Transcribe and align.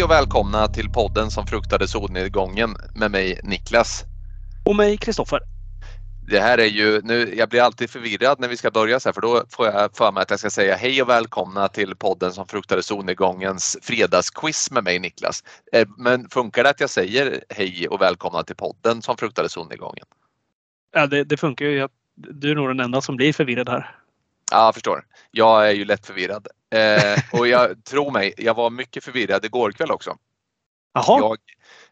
Hej 0.00 0.04
och 0.04 0.10
välkomna 0.10 0.68
till 0.68 0.90
podden 0.90 1.30
som 1.30 1.46
fruktade 1.46 1.88
solnedgången 1.88 2.76
med 2.94 3.10
mig 3.10 3.40
Niklas. 3.42 4.04
Och 4.64 4.76
mig 4.76 4.96
Kristoffer. 4.96 5.40
Det 6.26 6.40
här 6.40 6.58
är 6.58 6.66
ju, 6.66 7.00
nu, 7.02 7.34
jag 7.36 7.48
blir 7.48 7.62
alltid 7.62 7.90
förvirrad 7.90 8.40
när 8.40 8.48
vi 8.48 8.56
ska 8.56 8.70
börja 8.70 9.00
så 9.00 9.08
här 9.08 9.14
för 9.14 9.20
då 9.20 9.44
får 9.50 9.66
jag 9.66 9.96
för 9.96 10.12
mig 10.12 10.22
att 10.22 10.30
jag 10.30 10.38
ska 10.38 10.50
säga 10.50 10.76
hej 10.76 11.02
och 11.02 11.08
välkomna 11.08 11.68
till 11.68 11.96
podden 11.96 12.32
som 12.32 12.46
fruktade 12.46 12.82
solnedgångens 12.82 13.78
fredagsquiz 13.82 14.70
med 14.70 14.84
mig 14.84 14.98
Niklas. 14.98 15.44
Eh, 15.72 15.88
men 15.98 16.28
funkar 16.28 16.64
det 16.64 16.70
att 16.70 16.80
jag 16.80 16.90
säger 16.90 17.44
hej 17.48 17.88
och 17.88 18.00
välkomna 18.00 18.42
till 18.42 18.56
podden 18.56 19.02
som 19.02 19.16
fruktade 19.16 19.48
solnedgången? 19.48 20.06
Ja, 20.92 21.06
det, 21.06 21.24
det 21.24 21.36
funkar 21.36 21.66
ju. 21.66 21.88
Du 22.14 22.50
är 22.50 22.54
nog 22.54 22.68
den 22.68 22.80
enda 22.80 23.00
som 23.00 23.16
blir 23.16 23.32
förvirrad 23.32 23.68
här. 23.68 23.96
Ja, 24.52 24.64
jag 24.64 24.74
förstår. 24.74 25.04
Jag 25.30 25.68
är 25.68 25.72
ju 25.72 25.84
lätt 25.84 26.06
förvirrad. 26.06 26.48
Eh, 26.70 27.18
och 27.32 27.48
jag 27.48 27.84
tror 27.84 28.10
mig, 28.10 28.34
jag 28.36 28.54
var 28.54 28.70
mycket 28.70 29.04
förvirrad 29.04 29.44
igår 29.44 29.72
kväll 29.72 29.90
också. 29.90 30.16
Jaha, 30.94 31.36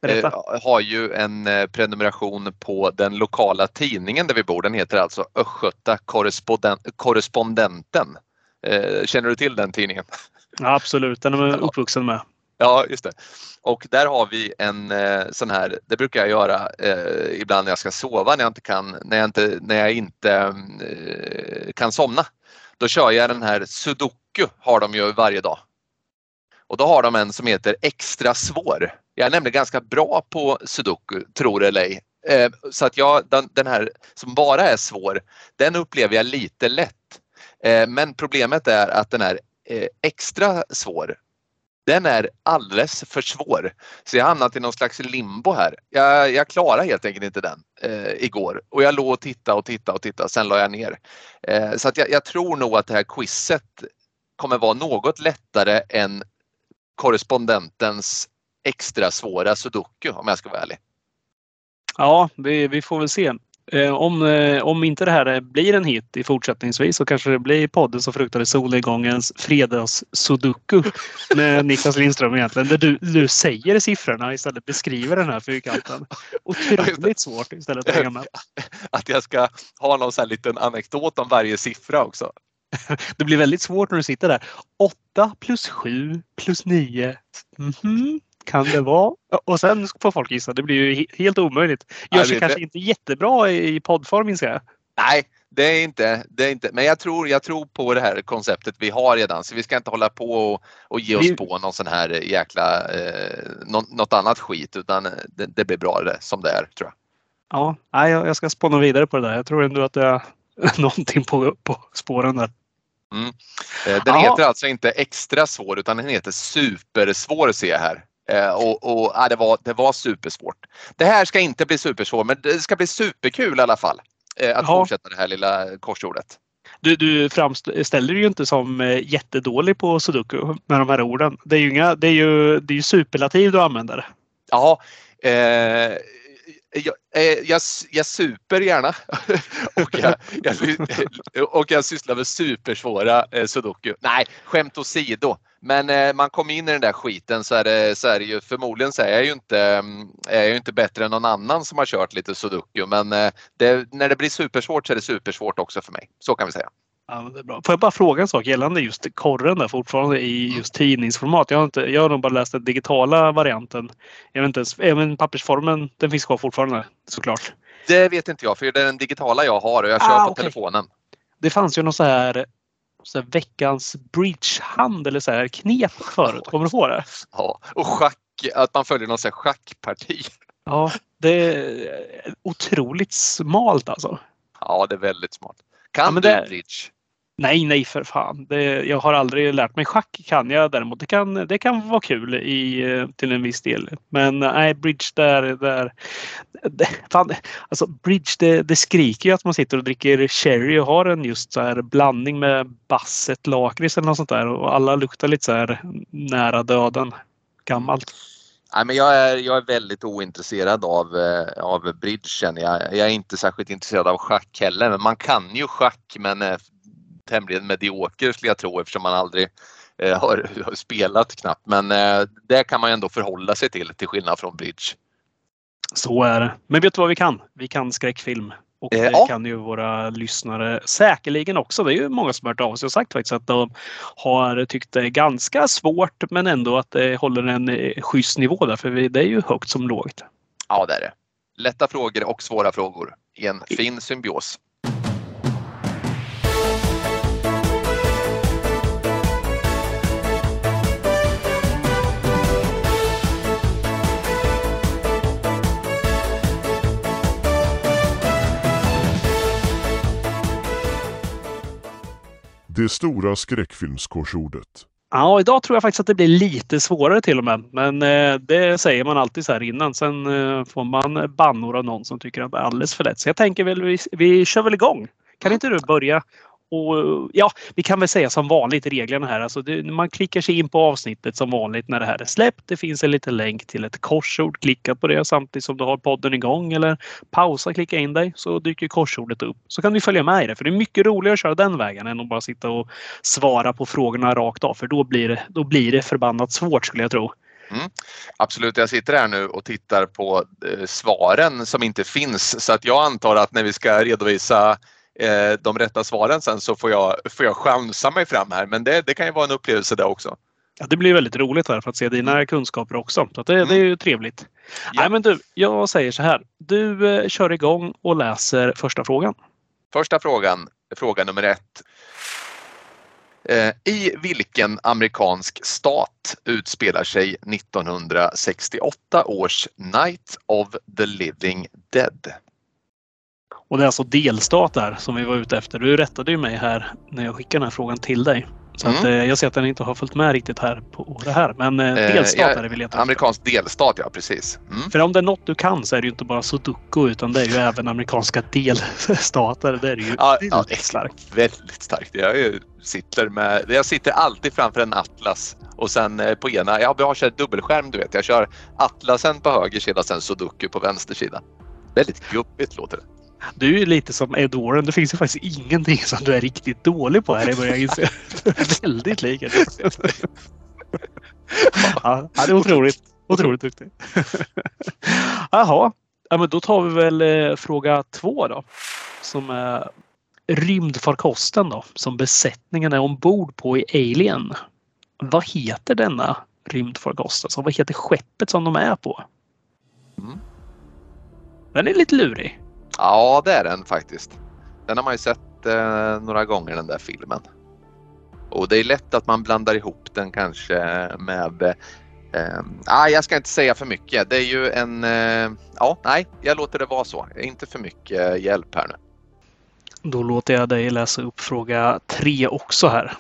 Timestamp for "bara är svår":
34.35-35.21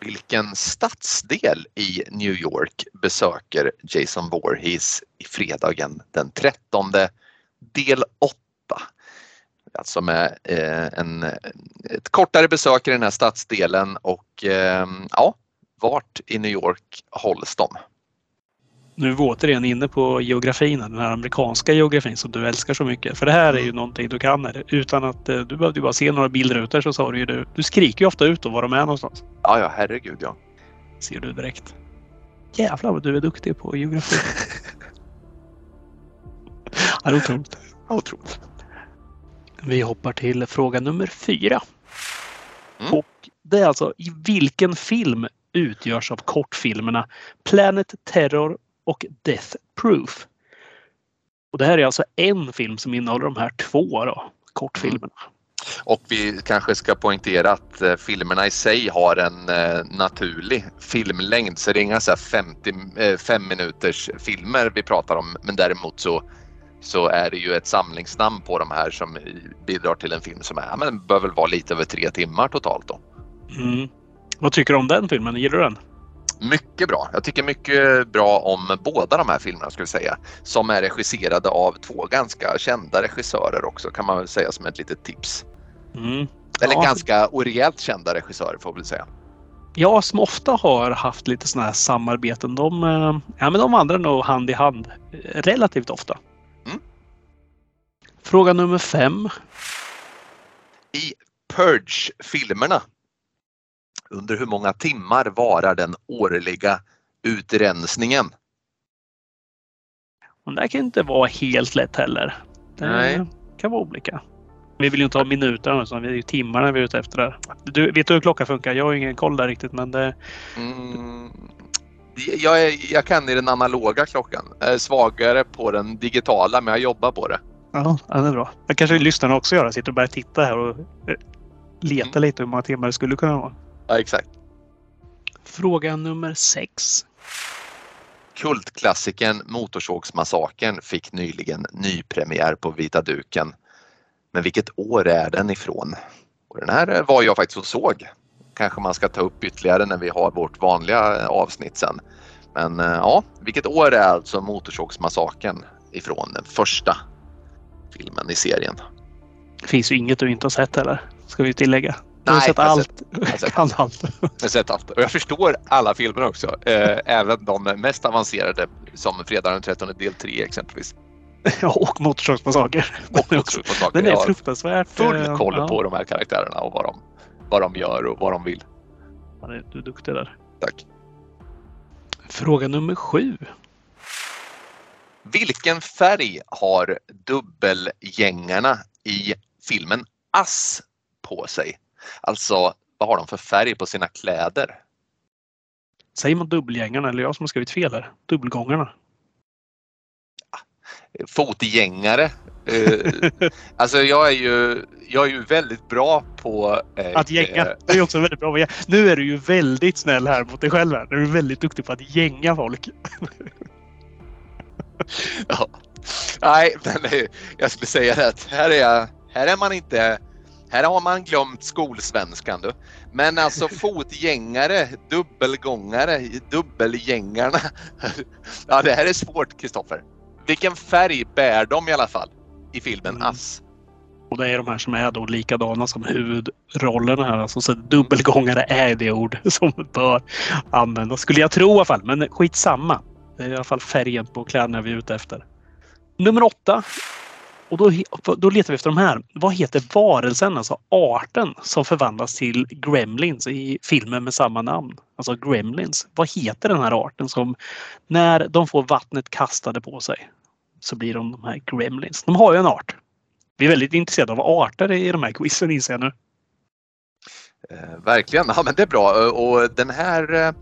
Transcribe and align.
Vilken 0.00 0.56
stadsdel 0.56 1.66
i 1.74 2.02
New 2.10 2.32
York 2.32 2.84
besöker 3.02 3.72
Jason 3.82 4.30
Voorhees 4.30 5.02
i 5.18 5.24
fredagen 5.24 6.02
den 6.12 6.30
13 6.30 6.92
del 7.72 8.04
8. 8.18 8.36
Alltså 9.78 10.00
med 10.00 10.38
eh, 10.44 10.98
en, 10.98 11.22
ett 11.90 12.08
kortare 12.10 12.48
besök 12.48 12.88
i 12.88 12.90
den 12.90 13.02
här 13.02 13.10
stadsdelen 13.10 13.96
och 14.02 14.44
eh, 14.44 14.86
ja, 15.10 15.34
vart 15.80 16.20
i 16.26 16.38
New 16.38 16.50
York 16.50 17.04
hålls 17.10 17.56
de? 17.56 17.68
Nu 18.98 19.08
är 19.08 19.12
vi 19.12 19.18
återigen 19.18 19.64
inne 19.64 19.88
på 19.88 20.20
geografin, 20.20 20.78
den 20.78 20.98
här 20.98 21.12
amerikanska 21.12 21.72
geografin 21.72 22.16
som 22.16 22.30
du 22.30 22.48
älskar 22.48 22.74
så 22.74 22.84
mycket. 22.84 23.18
För 23.18 23.26
det 23.26 23.32
här 23.32 23.54
är 23.54 23.58
ju 23.58 23.62
mm. 23.62 23.76
någonting 23.76 24.08
du 24.08 24.18
kan. 24.18 24.46
Utan 24.68 25.04
att 25.04 25.28
eh, 25.28 25.40
du 25.40 25.56
behövde 25.56 25.80
bara 25.80 25.92
se 25.92 26.12
några 26.12 26.28
bildrutor 26.28 26.80
så 26.80 26.92
sa 26.92 27.10
du 27.10 27.18
ju 27.18 27.26
du. 27.26 27.46
Du 27.54 27.62
skriker 27.62 28.02
ju 28.02 28.06
ofta 28.06 28.24
ut 28.24 28.44
var 28.44 28.62
de 28.62 28.72
är 28.72 28.80
någonstans. 28.80 29.24
Ja, 29.42 29.58
ja, 29.58 29.72
herregud 29.76 30.16
ja. 30.20 30.36
Ser 30.98 31.20
du 31.20 31.32
direkt. 31.32 31.74
Jävlar 32.54 32.92
vad 32.92 33.02
du 33.02 33.16
är 33.16 33.20
duktig 33.20 33.58
på 33.58 33.76
geografi. 33.76 34.16
Ja, 37.06 37.12
det 37.12 37.16
är 37.16 37.20
otroligt. 37.20 37.58
otroligt. 37.88 38.40
Vi 39.62 39.80
hoppar 39.80 40.12
till 40.12 40.46
fråga 40.46 40.80
nummer 40.80 41.06
fyra. 41.06 41.62
Mm. 42.80 42.94
Och 42.94 43.30
det 43.42 43.58
är 43.58 43.66
alltså 43.66 43.94
i 43.98 44.12
vilken 44.24 44.76
film 44.76 45.26
utgörs 45.52 46.10
av 46.10 46.16
kortfilmerna 46.16 47.08
Planet 47.44 47.94
Terror 48.04 48.58
och 48.84 49.06
Death 49.22 49.56
Proof? 49.80 50.26
Och 51.52 51.58
det 51.58 51.64
här 51.64 51.78
är 51.78 51.86
alltså 51.86 52.04
en 52.16 52.52
film 52.52 52.78
som 52.78 52.94
innehåller 52.94 53.24
de 53.24 53.36
här 53.36 53.50
två 53.50 54.04
då, 54.04 54.32
kortfilmerna. 54.52 55.12
Mm. 55.22 55.32
Och 55.84 56.00
vi 56.08 56.40
kanske 56.44 56.74
ska 56.74 56.94
poängtera 56.94 57.50
att 57.52 57.82
eh, 57.82 57.96
filmerna 57.96 58.46
i 58.46 58.50
sig 58.50 58.88
har 58.88 59.16
en 59.16 59.48
eh, 59.48 59.84
naturlig 59.98 60.64
filmlängd 60.80 61.58
så 61.58 61.72
det 61.72 61.80
är 61.80 61.82
inga 61.82 62.00
så 62.00 62.16
50, 62.16 62.74
eh, 62.96 63.16
fem 63.16 63.48
minuters 63.48 64.10
filmer 64.18 64.72
vi 64.74 64.82
pratar 64.82 65.16
om 65.16 65.36
men 65.42 65.56
däremot 65.56 66.00
så 66.00 66.22
så 66.86 67.08
är 67.08 67.30
det 67.30 67.36
ju 67.36 67.54
ett 67.54 67.66
samlingsnamn 67.66 68.40
på 68.40 68.58
de 68.58 68.70
här 68.70 68.90
som 68.90 69.18
bidrar 69.66 69.94
till 69.94 70.12
en 70.12 70.20
film 70.20 70.42
som 70.42 70.58
är, 70.58 70.76
men 70.76 71.06
bör 71.06 71.20
väl 71.20 71.30
vara 71.30 71.46
lite 71.46 71.74
över 71.74 71.84
tre 71.84 72.10
timmar 72.10 72.48
totalt 72.48 72.88
då. 72.88 73.00
Mm. 73.58 73.88
Vad 74.38 74.52
tycker 74.52 74.72
du 74.74 74.78
om 74.78 74.88
den 74.88 75.08
filmen? 75.08 75.36
Gillar 75.36 75.58
du 75.58 75.64
den? 75.64 75.78
Mycket 76.50 76.88
bra. 76.88 77.08
Jag 77.12 77.24
tycker 77.24 77.42
mycket 77.42 78.12
bra 78.12 78.38
om 78.38 78.78
båda 78.84 79.16
de 79.16 79.28
här 79.28 79.38
filmerna 79.38 79.70
skulle 79.70 79.82
jag 79.82 79.88
säga. 79.88 80.16
Som 80.42 80.70
är 80.70 80.82
regisserade 80.82 81.48
av 81.48 81.72
två 81.72 82.06
ganska 82.10 82.58
kända 82.58 83.02
regissörer 83.02 83.64
också 83.64 83.90
kan 83.90 84.06
man 84.06 84.18
väl 84.18 84.28
säga 84.28 84.52
som 84.52 84.66
ett 84.66 84.78
litet 84.78 85.04
tips. 85.04 85.44
Mm. 85.94 86.26
Eller 86.62 86.74
ja. 86.74 86.82
ganska 86.82 87.26
rejält 87.26 87.80
kända 87.80 88.14
regissörer 88.14 88.58
får 88.60 88.74
vi 88.74 88.84
säga. 88.84 89.06
Ja, 89.74 90.02
som 90.02 90.20
ofta 90.20 90.52
har 90.52 90.90
haft 90.90 91.28
lite 91.28 91.48
sådana 91.48 91.66
här 91.66 91.72
samarbeten. 91.72 92.54
De, 92.54 92.84
eh, 92.84 93.18
ja, 93.38 93.50
men 93.50 93.60
de 93.60 93.72
vandrar 93.72 93.98
nog 93.98 94.24
hand 94.24 94.50
i 94.50 94.52
hand 94.52 94.88
relativt 95.24 95.90
ofta. 95.90 96.18
Fråga 98.26 98.52
nummer 98.52 98.78
fem. 98.78 99.28
I 100.92 101.14
Purge-filmerna. 101.54 102.82
Under 104.10 104.36
hur 104.36 104.46
många 104.46 104.72
timmar 104.72 105.26
varar 105.36 105.74
den 105.74 105.94
årliga 106.06 106.80
utrensningen? 107.22 108.26
Och 110.44 110.54
det 110.54 110.68
kan 110.68 110.80
inte 110.80 111.02
vara 111.02 111.26
helt 111.26 111.74
lätt 111.74 111.96
heller. 111.96 112.34
Det 112.76 112.86
Nej. 112.86 113.20
kan 113.58 113.70
vara 113.70 113.82
olika. 113.82 114.22
Vi 114.78 114.88
vill 114.88 115.00
ju 115.00 115.04
inte 115.04 115.18
ha 115.18 115.24
minuter 115.24 115.82
utan 115.82 116.02
vi 116.02 116.08
är 116.08 116.12
ju 116.12 116.22
timmarna 116.22 116.72
vi 116.72 116.80
är 116.80 116.84
ute 116.84 116.98
efter. 116.98 117.18
Där. 117.18 117.38
Du, 117.64 117.90
vet 117.90 118.06
du 118.06 118.14
hur 118.14 118.20
klockan 118.20 118.46
funkar? 118.46 118.74
Jag 118.74 118.84
har 118.84 118.94
ingen 118.94 119.16
koll 119.16 119.36
där 119.36 119.48
riktigt 119.48 119.72
men 119.72 119.90
det... 119.90 120.14
Mm, 120.56 121.30
jag, 122.38 122.62
är, 122.62 122.92
jag 122.92 123.04
kan 123.04 123.28
i 123.28 123.34
den 123.34 123.48
analoga 123.48 124.06
klockan. 124.06 124.44
Jag 124.60 124.74
är 124.74 124.78
svagare 124.78 125.44
på 125.44 125.70
den 125.70 125.98
digitala 125.98 126.60
men 126.60 126.72
jag 126.72 126.80
jobbar 126.80 127.12
på 127.12 127.28
det. 127.28 127.40
Ja, 127.84 127.98
det 128.08 128.28
är 128.28 128.32
bra. 128.32 128.50
Jag 128.66 128.76
kanske 128.76 128.98
lyssnarna 128.98 129.36
också 129.36 129.56
göra. 129.56 129.72
Sitter 129.72 129.90
och 129.90 129.94
bara 129.94 130.08
titta 130.08 130.44
här 130.44 130.58
och 130.58 130.78
eh, 130.78 131.14
leta 131.80 132.18
mm. 132.18 132.22
lite 132.22 132.42
hur 132.42 132.48
många 132.48 132.62
timmar 132.62 132.86
det 132.86 132.92
skulle 132.92 133.16
kunna 133.16 133.36
vara. 133.36 133.54
Ja, 133.86 133.98
exakt. 133.98 134.28
Fråga 135.44 135.96
nummer 135.96 136.34
sex. 136.34 137.04
Kultklassikern 138.34 139.42
Motorsågsmassakern 139.46 140.80
fick 140.82 141.12
nyligen 141.12 141.66
nypremiär 141.72 142.54
på 142.54 142.70
vita 142.70 143.02
duken. 143.02 143.54
Men 144.32 144.42
vilket 144.42 144.68
år 144.76 145.08
är 145.08 145.30
den 145.30 145.50
ifrån? 145.50 145.94
Och 146.48 146.60
den 146.60 146.68
här 146.68 147.04
var 147.08 147.22
jag 147.22 147.36
faktiskt 147.36 147.58
och 147.58 147.66
såg 147.66 148.06
kanske 148.56 148.80
man 148.80 148.94
ska 148.94 149.08
ta 149.08 149.20
upp 149.20 149.44
ytterligare 149.44 149.86
när 149.86 149.96
vi 149.96 150.08
har 150.08 150.30
vårt 150.30 150.62
vanliga 150.62 151.28
avsnitt 151.28 151.76
sen. 151.76 152.00
Men 152.54 152.80
eh, 152.80 152.86
ja, 152.86 153.22
vilket 153.40 153.66
år 153.66 153.94
är 153.94 154.08
alltså 154.08 154.40
Motorsågsmassakern 154.40 155.64
ifrån 155.92 156.32
den 156.32 156.44
första 156.44 156.96
filmen 157.98 158.30
i 158.30 158.34
serien? 158.34 158.74
Det 159.60 159.66
finns 159.66 159.92
ju 159.92 159.96
inget 159.96 160.18
du 160.18 160.30
inte 160.30 160.44
har 160.44 160.50
sett 160.50 160.76
heller, 160.76 161.00
ska 161.26 161.42
vi 161.42 161.54
tillägga. 161.54 161.96
Du 162.24 162.32
Nej, 162.32 162.34
har 162.34 162.40
sett 162.40 162.58
jag 162.58 162.66
allt. 162.66 163.02
Jag 163.10 163.26
har 163.26 163.36
sett, 163.38 163.52
Kan 163.52 163.70
allt. 163.76 164.02
jag 164.20 164.30
har 164.42 164.48
sett 164.48 164.70
allt 164.70 164.90
och 164.90 165.02
jag 165.02 165.10
förstår 165.10 165.56
alla 165.68 165.94
filmer 165.94 166.24
också. 166.24 166.46
Eh, 166.66 166.98
även 167.04 167.44
de 167.44 167.62
mest 167.62 168.04
avancerade 168.04 168.66
som 168.94 169.14
Fredagen 169.26 169.52
den 169.52 169.62
13 169.62 169.88
del 169.98 170.14
3 170.14 170.42
exempelvis. 170.42 170.94
Ja, 171.60 171.68
och 171.70 172.00
Motorsågsmassaker. 172.00 172.86
Och 173.12 173.26
Den 173.30 173.38
är, 173.38 173.92
den 173.92 174.04
Jag 174.04 174.24
fruktansvärt... 174.24 174.88
full 174.88 175.16
eh, 175.16 175.36
koll 175.36 175.54
ja. 175.56 175.68
på 175.68 175.82
de 175.82 175.92
här 175.92 176.04
karaktärerna 176.04 176.60
och 176.60 176.72
vad 176.72 176.84
de, 176.84 177.00
vad 177.50 177.62
de 177.62 177.74
gör 177.74 178.06
och 178.06 178.18
vad 178.18 178.32
de 178.32 178.44
vill. 178.44 178.64
Du 179.72 179.78
är 179.78 179.82
duktig 179.82 180.14
där. 180.14 180.36
Tack. 180.60 180.86
Fråga 182.28 182.68
nummer 182.68 182.94
sju. 182.94 183.36
Vilken 185.32 185.80
färg 185.80 186.40
har 186.46 186.98
dubbelgängarna 187.26 188.78
i 189.04 189.34
filmen 189.68 190.04
Ass 190.30 190.82
på 191.22 191.46
sig? 191.48 191.78
Alltså, 192.20 192.74
vad 192.98 193.08
har 193.08 193.16
de 193.16 193.26
för 193.26 193.36
färg 193.36 193.74
på 193.74 193.86
sina 193.86 194.08
kläder? 194.08 194.78
Säger 196.18 196.36
man 196.36 196.48
dubbelgängarna 196.48 197.08
eller 197.08 197.22
jag 197.22 197.36
som 197.36 197.42
har 197.44 197.48
skrivit 197.48 197.70
fel 197.70 197.92
här? 197.92 198.12
Dubbelgångarna. 198.26 198.92
Fotgängare. 201.28 202.30
Eh, 202.66 203.12
alltså 203.76 203.98
jag 203.98 204.28
är 204.28 204.32
ju, 204.32 204.84
jag 205.08 205.24
är 205.26 205.30
ju 205.30 205.42
väldigt 205.42 205.88
bra 205.88 206.24
på 206.36 206.82
eh, 206.96 207.12
Att 207.14 207.30
gänga. 207.30 207.66
eh, 207.66 207.72
Det 207.86 207.92
är 207.92 208.02
också 208.02 208.20
väldigt 208.20 208.40
bra. 208.40 208.66
Nu 208.86 209.08
är 209.10 209.16
du 209.16 209.24
ju 209.26 209.36
väldigt 209.36 209.98
snäll 209.98 210.26
här 210.26 210.44
mot 210.44 210.60
dig 210.60 210.70
själv. 210.70 210.92
Här. 210.92 211.06
Du 211.06 211.22
är 211.22 211.26
väldigt 211.26 211.60
duktig 211.60 211.84
på 211.84 211.92
att 211.92 212.16
gänga 212.16 212.56
folk. 212.56 212.88
Ja. 215.48 215.66
Nej, 216.42 216.76
men 216.84 217.04
eh, 217.04 217.26
jag 217.58 217.70
skulle 217.70 217.86
säga 217.86 218.14
det 218.14 218.28
att 218.28 218.44
här 218.50 218.70
är, 218.70 219.08
här 219.34 219.46
är 219.46 219.56
man 219.56 219.72
inte... 219.72 220.18
Här 220.70 220.84
har 220.84 221.00
man 221.00 221.24
glömt 221.24 221.64
skolsvenskan 221.64 222.60
du. 222.60 222.72
Men 223.12 223.38
alltså 223.38 223.68
fotgängare, 223.80 224.88
dubbelgångare, 225.10 226.18
dubbelgängarna. 226.50 227.58
Ja, 228.68 228.82
det 228.82 228.92
här 228.92 229.06
är 229.06 229.12
svårt 229.12 229.60
Kristoffer. 229.60 230.02
Vilken 230.46 230.76
färg 230.76 231.24
bär 231.34 231.66
de 231.66 231.88
i 231.88 231.92
alla 231.92 232.06
fall 232.06 232.28
i 232.72 232.80
filmen 232.80 233.16
Mm. 233.16 233.28
Ass? 233.28 233.62
Och 234.30 234.36
det 234.38 234.50
är 234.50 234.58
de 234.58 234.66
här 234.66 234.78
som 234.78 234.94
är 234.94 235.10
då 235.10 235.26
likadana 235.26 235.86
som 235.86 236.04
huvudrollerna 236.04 237.24
här. 237.24 237.38
Alltså, 237.38 237.60
så 237.60 237.72
dubbelgångare 237.72 238.64
är 238.68 238.94
det 238.94 239.12
ord 239.12 239.38
som 239.44 239.72
bör 239.92 240.22
användas. 240.70 241.20
Skulle 241.20 241.40
jag 241.40 241.50
tro 241.50 241.68
i 241.68 241.72
alla 241.72 241.84
fall. 241.84 242.04
Men 242.04 242.28
skitsamma. 242.28 243.02
Det 243.36 243.44
är 243.44 243.48
i 243.48 243.54
alla 243.54 243.64
fall 243.64 243.80
färgen 243.80 244.26
på 244.26 244.44
kläderna 244.44 244.80
vi 244.80 244.92
är 244.92 244.96
ute 244.96 245.14
efter. 245.14 245.44
Nummer 246.16 246.42
åtta. 246.42 246.82
Och 247.68 247.78
då, 247.78 247.90
då 248.36 248.50
letar 248.50 248.72
vi 248.72 248.74
efter 248.74 248.90
de 248.90 248.96
här. 248.96 249.22
Vad 249.34 249.54
heter 249.54 249.82
varelsen, 249.94 250.56
alltså 250.56 250.78
arten 250.88 251.54
som 251.62 251.84
förvandlas 251.84 252.34
till 252.34 252.66
Gremlins 252.70 253.46
i 253.46 253.78
filmen 253.82 254.24
med 254.24 254.34
samma 254.34 254.62
namn? 254.62 254.96
Alltså 255.16 255.34
Gremlins. 255.34 256.06
Vad 256.14 256.30
heter 256.30 256.68
den 256.68 256.80
här 256.80 257.06
arten 257.06 257.28
som 257.28 257.54
när 258.06 258.48
de 258.48 258.66
får 258.66 258.82
vattnet 258.82 259.30
kastade 259.30 259.80
på 259.80 260.00
sig 260.00 260.30
så 260.80 260.96
blir 260.96 261.14
de 261.14 261.32
de 261.32 261.44
här 261.44 261.60
Gremlins. 261.66 262.22
De 262.22 262.36
har 262.36 262.52
ju 262.52 262.58
en 262.58 262.66
art. 262.66 262.96
Vi 263.56 263.66
är 263.66 263.70
väldigt 263.70 263.94
intresserade 263.94 264.32
av 264.32 264.40
arter 264.40 264.92
i 264.92 265.12
de 265.12 265.22
här 265.22 265.32
quizen 265.32 265.70
inser 265.70 265.92
jag 265.92 266.00
nu. 266.00 266.12
Eh, 267.70 268.04
verkligen, 268.04 268.46
ja 268.56 268.62
men 268.62 268.74
det 268.74 268.82
är 268.82 268.86
bra. 268.86 269.22
Eh, 269.22 269.28
och 269.28 269.70
den 269.74 269.90
här, 269.90 270.34
eh, 270.34 270.52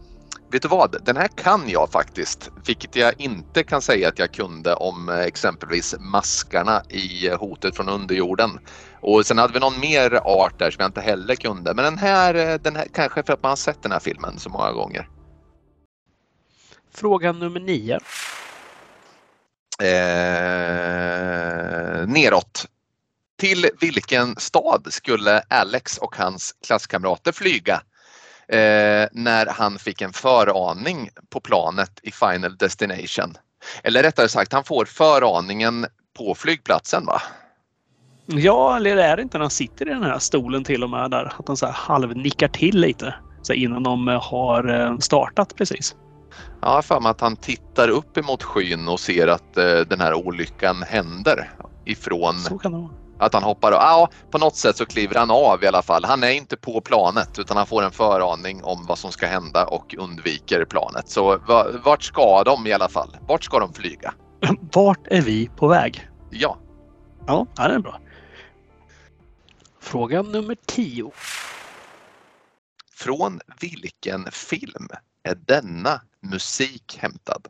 vet 0.55 0.63
du 0.63 0.69
vad? 0.69 1.05
Den 1.05 1.17
här 1.17 1.29
kan 1.29 1.69
jag 1.69 1.93
faktiskt. 1.93 2.51
Vilket 2.67 2.97
jag 2.97 3.21
inte 3.21 3.63
kan 3.63 3.83
säga 3.83 4.09
att 4.09 4.19
jag 4.19 4.33
kunde 4.33 4.75
om 4.75 5.09
eh, 5.09 5.19
exempelvis 5.19 5.95
maskarna 5.99 6.83
i 6.89 7.29
eh, 7.29 7.39
Hotet 7.39 7.77
från 7.77 7.89
underjorden. 7.89 8.59
Och 9.01 9.27
sen 9.27 9.39
hade 9.39 9.53
vi 9.53 9.61
någon 9.61 9.81
mer 9.81 10.15
art 10.15 10.59
där 10.59 10.71
som 10.71 10.83
jag 10.83 10.89
inte 10.89 11.01
heller 11.01 11.35
kunde. 11.35 11.75
Men 11.75 11.85
den 11.85 11.99
här, 11.99 12.35
eh, 12.35 12.55
den 12.55 12.77
här 12.77 12.87
kanske 12.95 13.23
för 13.23 13.33
att 13.33 13.43
man 13.43 13.49
har 13.49 13.57
sett 13.57 13.83
den 13.83 13.93
här 13.93 14.01
filmen 14.01 14.39
så 14.39 14.51
många 14.51 14.73
gånger. 14.73 15.09
Fråga 16.95 17.33
nummer 17.33 17.61
nio. 17.61 17.99
Eh, 19.83 19.89
neråt. 22.07 22.67
Till 23.39 23.71
vilken 23.81 24.37
stad 24.37 24.87
skulle 24.91 25.41
Alex 25.41 25.99
och 25.99 26.17
hans 26.17 26.55
klasskamrater 26.67 27.33
flyga 27.33 27.83
eh, 28.55 29.09
när 29.13 29.47
han 29.47 29.79
fick 29.79 30.03
en 30.03 30.13
föraning 30.13 31.11
på 31.31 31.41
planet 31.41 32.01
i 32.03 32.11
Final 32.11 32.57
Destination? 32.57 33.35
Eller 33.83 34.03
rättare 34.03 34.29
sagt, 34.29 34.53
han 34.53 34.65
får 34.65 34.85
föraningen 34.85 35.87
på 36.17 36.35
flygplatsen 36.35 37.07
va? 37.07 37.23
Ja, 38.27 38.77
eller 38.77 38.97
är 38.97 39.17
det 39.17 39.23
inte 39.23 39.39
när 39.39 39.45
han 39.45 39.51
sitter 39.51 39.89
i 39.89 39.91
den 39.91 40.03
här 40.03 40.19
stolen 40.19 40.65
till 40.65 40.85
och 40.85 40.91
med 40.91 41.11
där? 41.11 41.33
Att 41.39 41.49
han 41.49 41.57
så 41.57 41.67
här 41.67 41.73
halvnickar 41.73 42.49
till 42.49 42.81
lite 42.81 43.15
så 43.43 43.53
innan 43.53 43.83
de 43.83 44.09
eh, 44.09 44.23
har 44.23 44.81
eh, 44.81 44.99
startat 44.99 45.57
precis. 45.57 45.97
Ja, 46.63 46.75
jag 46.75 46.85
för 46.85 47.01
mig 47.01 47.11
att 47.11 47.21
han 47.21 47.37
tittar 47.37 47.89
upp 47.89 48.17
emot 48.17 48.43
skyn 48.43 48.89
och 48.89 49.01
ser 49.01 49.29
att 49.29 49.57
eh, 49.57 49.81
den 49.81 50.01
här 50.01 50.15
olyckan 50.15 50.83
händer 50.83 51.51
ifrån 51.85 52.35
Att 53.25 53.35
han 53.35 53.43
hoppar 53.43 53.73
av. 53.73 53.79
Ja, 53.81 54.09
på 54.31 54.39
något 54.39 54.57
sätt 54.57 54.77
så 54.77 54.87
kliver 54.87 55.15
han 55.15 55.31
av 55.31 55.65
i 55.65 55.67
alla 55.67 55.83
fall. 55.83 56.05
Han 56.05 56.23
är 56.23 56.31
inte 56.31 56.57
på 56.57 56.81
planet 56.81 57.39
utan 57.39 57.57
han 57.57 57.67
får 57.67 57.83
en 57.83 57.91
föraning 57.91 58.65
om 58.65 58.87
vad 58.87 58.99
som 58.99 59.13
ska 59.13 59.27
hända 59.27 59.67
och 59.67 59.95
undviker 59.99 60.65
planet. 60.65 61.09
Så 61.09 61.39
va- 61.39 61.67
vart 61.85 62.03
ska 62.03 62.43
de 62.45 62.67
i 62.67 62.73
alla 62.73 62.89
fall? 62.89 63.17
Vart 63.29 63.45
ska 63.45 63.59
de 63.59 63.73
flyga? 63.75 64.15
Vart 64.73 65.07
är 65.07 65.21
vi 65.23 65.49
på 65.57 65.69
väg? 65.69 66.09
Ja, 66.31 66.59
Ja, 67.27 67.47
ja, 67.57 67.69
det 67.69 67.75
är 67.75 67.79
bra. 67.79 68.01
Fråga 69.81 70.23
nummer 70.23 70.57
tio. 70.67 71.13
från 72.95 73.41
vilken 73.61 74.25
film 74.33 74.89
är 75.23 75.35
denna 75.35 76.01
musik 76.23 76.99
hämtad? 77.01 77.47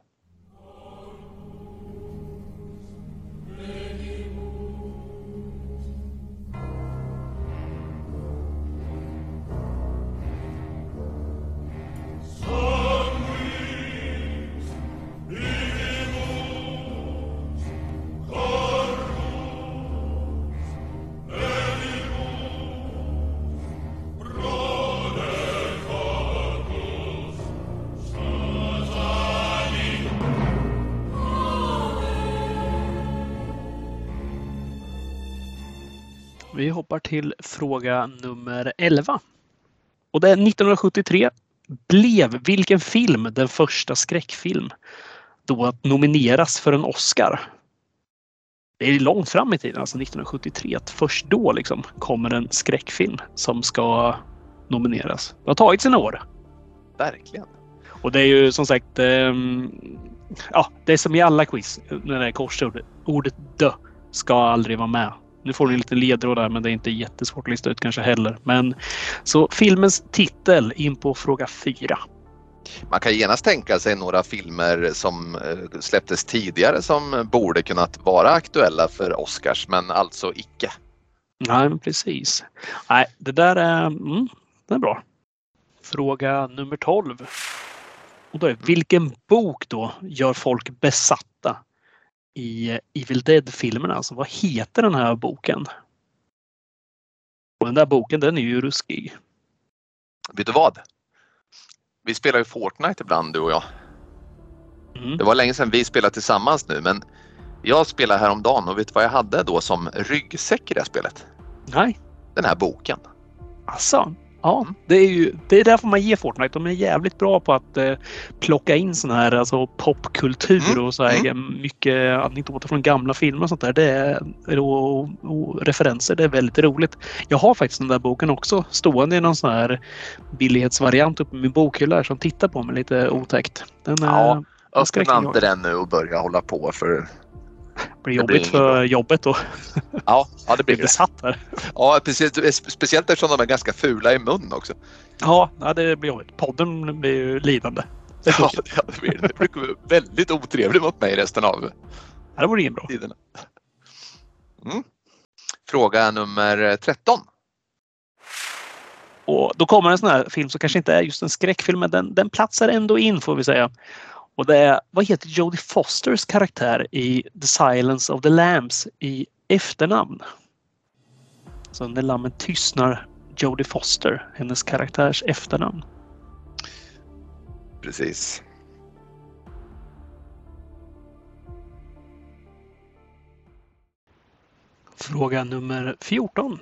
Vi 36.57 36.69
hoppar 36.69 36.99
till 36.99 37.35
fråga 37.39 38.07
nummer 38.07 38.73
11. 38.79 39.21
Och 40.11 40.21
det 40.21 40.29
är 40.29 40.33
1973 40.33 41.31
blev 41.89 42.45
vilken 42.45 42.81
film 42.81 43.29
den 43.33 43.49
första 43.49 43.95
skräckfilm 43.95 44.71
då 45.45 45.65
att 45.65 45.85
nomineras 45.85 46.61
för 46.61 46.73
en 46.73 46.85
Oscar? 46.85 47.41
Det 48.79 48.85
är 48.85 49.01
långt 49.01 49.29
fram 49.29 49.55
i 49.55 49.59
tiden, 49.59 49.81
alltså 49.81 49.97
1973. 49.97 50.77
Att 50.77 50.91
först 50.91 51.27
då 51.31 51.53
liksom 51.53 51.83
kommer 51.99 52.35
en 52.35 52.49
skräckfilm 52.51 53.19
som 53.35 53.63
ska 53.63 54.15
nomineras. 54.69 55.35
Det 55.45 55.51
har 55.51 55.55
tagit 55.55 55.81
sina 55.81 55.99
år. 55.99 56.23
Verkligen. 56.99 57.47
Och 58.03 58.13
det 58.13 58.21
är 58.21 58.27
ju 58.27 58.53
som 58.53 58.67
sagt, 58.67 58.99
ehm, 58.99 59.73
ja, 60.53 60.69
det 60.85 60.93
är 60.93 60.97
som 60.97 61.15
i 61.15 61.21
alla 61.21 61.45
quiz 61.45 61.81
när 62.05 62.19
det 62.19 62.27
är 62.27 62.33
korsord. 62.33 62.81
Ordet 63.05 63.35
dö 63.57 63.73
ska 64.11 64.35
aldrig 64.35 64.79
vara 64.79 64.89
med. 64.89 65.13
Nu 65.45 65.53
får 65.53 65.67
ni 65.67 65.75
en 65.75 65.79
liten 65.79 66.01
ledtråd 66.01 66.37
där, 66.37 66.49
men 66.49 66.63
det 66.63 66.71
är 66.71 66.73
inte 66.73 66.91
jättesvårt 66.91 67.47
att 67.47 67.51
lista 67.51 67.71
ut 67.71 67.81
kanske 67.81 68.01
heller. 68.01 68.39
Men 68.43 68.75
så 69.25 69.49
filmens 69.53 70.05
titel 70.11 70.73
in 70.77 70.97
på 70.97 71.15
fråga 71.15 71.47
fyra. 71.47 71.99
Man 72.91 73.01
kan 73.01 73.15
genast 73.15 73.45
tänka 73.45 73.79
sig 73.79 73.97
några 73.97 74.23
filmer 74.23 74.91
som 74.93 75.35
eh, 75.35 75.81
släpptes 75.81 76.25
tidigare 76.25 76.83
som 76.83 77.29
borde 77.33 77.63
kunnat 77.63 78.05
vara 78.05 78.31
aktuella 78.31 78.89
för 78.89 79.21
Oscars 79.21 79.69
men 79.69 79.91
alltså 79.91 80.33
icke. 80.35 80.73
Nej, 81.49 81.79
precis. 81.79 82.45
Nej, 82.91 83.07
det 83.19 83.33
där 83.33 83.57
är, 83.57 83.87
mm, 83.87 84.29
det 84.69 84.75
är 84.75 84.79
bra. 84.79 85.03
Fråga 85.83 86.47
nummer 86.47 86.77
12. 86.77 87.27
Och 88.31 88.39
då 88.39 88.47
är, 88.47 88.57
vilken 88.67 89.13
bok 89.29 89.69
då 89.69 89.93
gör 90.03 90.33
folk 90.33 90.81
besatta 90.81 91.57
i 92.35 92.79
Evil 92.95 93.21
Dead-filmerna? 93.21 93.95
Alltså 93.95 94.15
vad 94.15 94.29
heter 94.29 94.83
den 94.83 94.95
här 94.95 95.17
boken? 95.17 95.65
Och 97.61 97.67
den 97.67 97.75
där 97.75 97.87
boken 97.87 98.21
den 98.21 98.39
är 98.39 98.43
ju 98.43 98.61
ruskig. 98.61 99.17
vet 100.33 100.47
du 100.47 100.53
vad? 100.53 100.79
Vi 102.05 102.15
spelar 102.15 102.39
ju 102.39 102.45
Fortnite 102.45 103.03
ibland 103.03 103.33
du 103.33 103.41
och 103.41 103.51
jag. 103.51 103.63
Mm. 104.97 105.17
Det 105.17 105.25
var 105.25 105.35
länge 105.35 105.55
sedan 105.55 105.71
vi 105.71 105.85
spelade 105.85 106.13
tillsammans 106.15 106.69
nu 106.69 106.81
men 106.81 107.03
jag 107.63 107.87
spelade 107.87 108.21
häromdagen 108.21 108.69
och 108.69 108.79
vet 108.79 108.89
du 108.89 108.93
vad 108.95 109.05
jag 109.05 109.11
hade 109.11 109.43
då 109.43 109.61
som 109.61 109.91
ryggsäck 109.95 110.71
i 110.71 110.75
det 110.75 110.81
här 110.81 110.85
spelet? 110.85 111.27
Nej, 111.67 111.99
Den 112.35 112.45
här 112.45 112.57
boken. 112.57 112.99
alltså. 113.67 114.15
Ja, 114.45 114.61
Mm. 114.63 114.75
det 114.87 114.95
är 114.95 115.09
ju 115.09 115.33
det 115.49 115.61
är 115.61 115.65
därför 115.65 115.87
man 115.89 116.01
ger 116.01 116.17
Fortnite. 116.17 116.53
De 116.53 116.67
är 116.67 116.71
jävligt 116.71 117.19
bra 117.19 117.41
på 117.41 117.53
att 117.53 117.77
eh, 117.77 117.95
plocka 118.41 118.77
in 118.77 118.95
sån 118.95 119.11
här 119.11 119.35
alltså, 119.35 119.67
popkultur 119.67 120.73
Mm, 120.73 120.85
och 120.85 120.95
så 120.95 121.05
här, 121.05 121.35
mycket 121.35 122.25
anekdoter 122.25 122.69
från 122.69 122.83
gamla 122.83 123.15
filmer 123.15 123.43
och 123.43 123.49
sånt 123.49 123.61
där. 123.61 123.73
Det 123.73 123.91
är, 124.49 124.59
och, 124.59 125.09
och, 125.23 125.63
referenser. 125.63 126.17
Det 126.17 126.25
är 126.25 126.29
väldigt 126.29 126.59
roligt. 126.59 126.99
Jag 127.29 127.39
har 127.39 127.55
faktiskt 127.55 127.81
den 127.81 127.89
där 127.89 127.99
boken 127.99 128.31
också 128.31 128.65
stående 128.71 129.17
i 129.17 129.21
någon 129.21 129.37
sån 129.37 129.51
här 129.51 129.81
billighetsvariant 130.39 131.21
uppe 131.21 131.37
i 131.37 131.41
min 131.41 131.53
bokhylla 131.53 132.05
som 132.05 132.19
tittar 132.19 132.49
på 132.49 132.63
mig 132.63 132.75
lite 132.75 133.11
otäckt. 133.11 133.65
Den 133.85 133.97
Ja, 134.01 134.33
eh, 134.33 134.43
Öppna 134.77 135.19
inte 135.19 135.41
den 135.41 135.63
nu 135.63 135.75
och 135.75 135.89
börja 135.89 136.19
hålla 136.19 136.41
på 136.41 136.71
för 136.75 137.09
blir 138.05 138.19
det 138.19 138.25
blir 138.25 138.37
jobbigt 138.37 138.37
inget 138.37 138.51
för 138.51 138.85
jobbet 138.85 139.27
och 139.27 139.37
ja, 140.07 140.29
ja 140.47 140.57
det 140.57 140.65
bli 140.65 140.75
blir 140.77 140.85
besatt 140.85 141.13
här. 141.23 141.39
Ja, 141.75 142.01
precis, 142.05 142.63
speciellt 142.71 143.11
eftersom 143.11 143.37
de 143.37 143.43
är 143.43 143.47
ganska 143.47 143.73
fula 143.73 144.15
i 144.15 144.19
mun 144.19 144.53
också. 144.53 144.73
Ja, 145.21 145.51
det 145.77 145.97
blir 145.97 146.09
jobbigt. 146.09 146.37
Podden 146.37 147.01
blir 147.01 147.15
ju 147.15 147.41
lidande. 147.41 147.83
Det 148.25 148.35
Ja, 148.39 148.51
det 148.87 149.01
blir 149.01 149.19
det. 149.19 149.57
Vara 149.57 149.75
väldigt 149.89 150.31
otrevlig 150.31 150.83
mot 150.83 151.01
mig 151.01 151.17
resten 151.17 151.45
av 151.45 151.71
Ja, 152.35 152.41
det 152.43 152.47
vore 152.47 152.61
inget 152.61 152.75
bra. 152.75 152.87
tiden. 152.87 153.13
Mm. 154.65 154.85
Fråga 155.71 156.11
nummer 156.11 156.77
13. 156.77 157.21
Och 159.25 159.53
då 159.57 159.67
kommer 159.67 159.91
en 159.91 159.99
sån 159.99 160.09
här 160.09 160.27
film 160.31 160.49
som 160.49 160.59
kanske 160.59 160.79
inte 160.79 160.95
är 160.95 161.03
just 161.03 161.23
en 161.23 161.29
skräckfilm, 161.29 161.81
men 161.81 161.91
den, 161.91 162.15
den 162.15 162.31
platsar 162.31 162.69
ändå 162.69 162.99
in 162.99 163.21
får 163.21 163.35
vi 163.37 163.45
säga. 163.45 163.71
Och 164.37 164.47
det 164.47 164.57
är, 164.57 164.81
vad 164.91 165.07
heter 165.07 165.29
Jodie 165.29 165.59
Fosters 165.59 166.25
karaktär 166.25 166.87
i 166.91 167.23
The 167.41 167.47
Silence 167.47 168.13
of 168.13 168.21
the 168.21 168.29
Lambs 168.29 168.89
i 168.99 169.27
efternamn? 169.49 170.23
Så 171.71 171.89
när 171.89 172.03
lammen 172.03 172.33
tystnar, 172.39 173.07
Jodie 173.37 173.65
Foster, 173.65 174.29
hennes 174.35 174.63
karaktärs 174.63 175.23
efternamn. 175.27 175.85
Precis. 177.83 178.43
Fråga 184.97 185.45
nummer 185.45 185.97
14. 186.01 186.59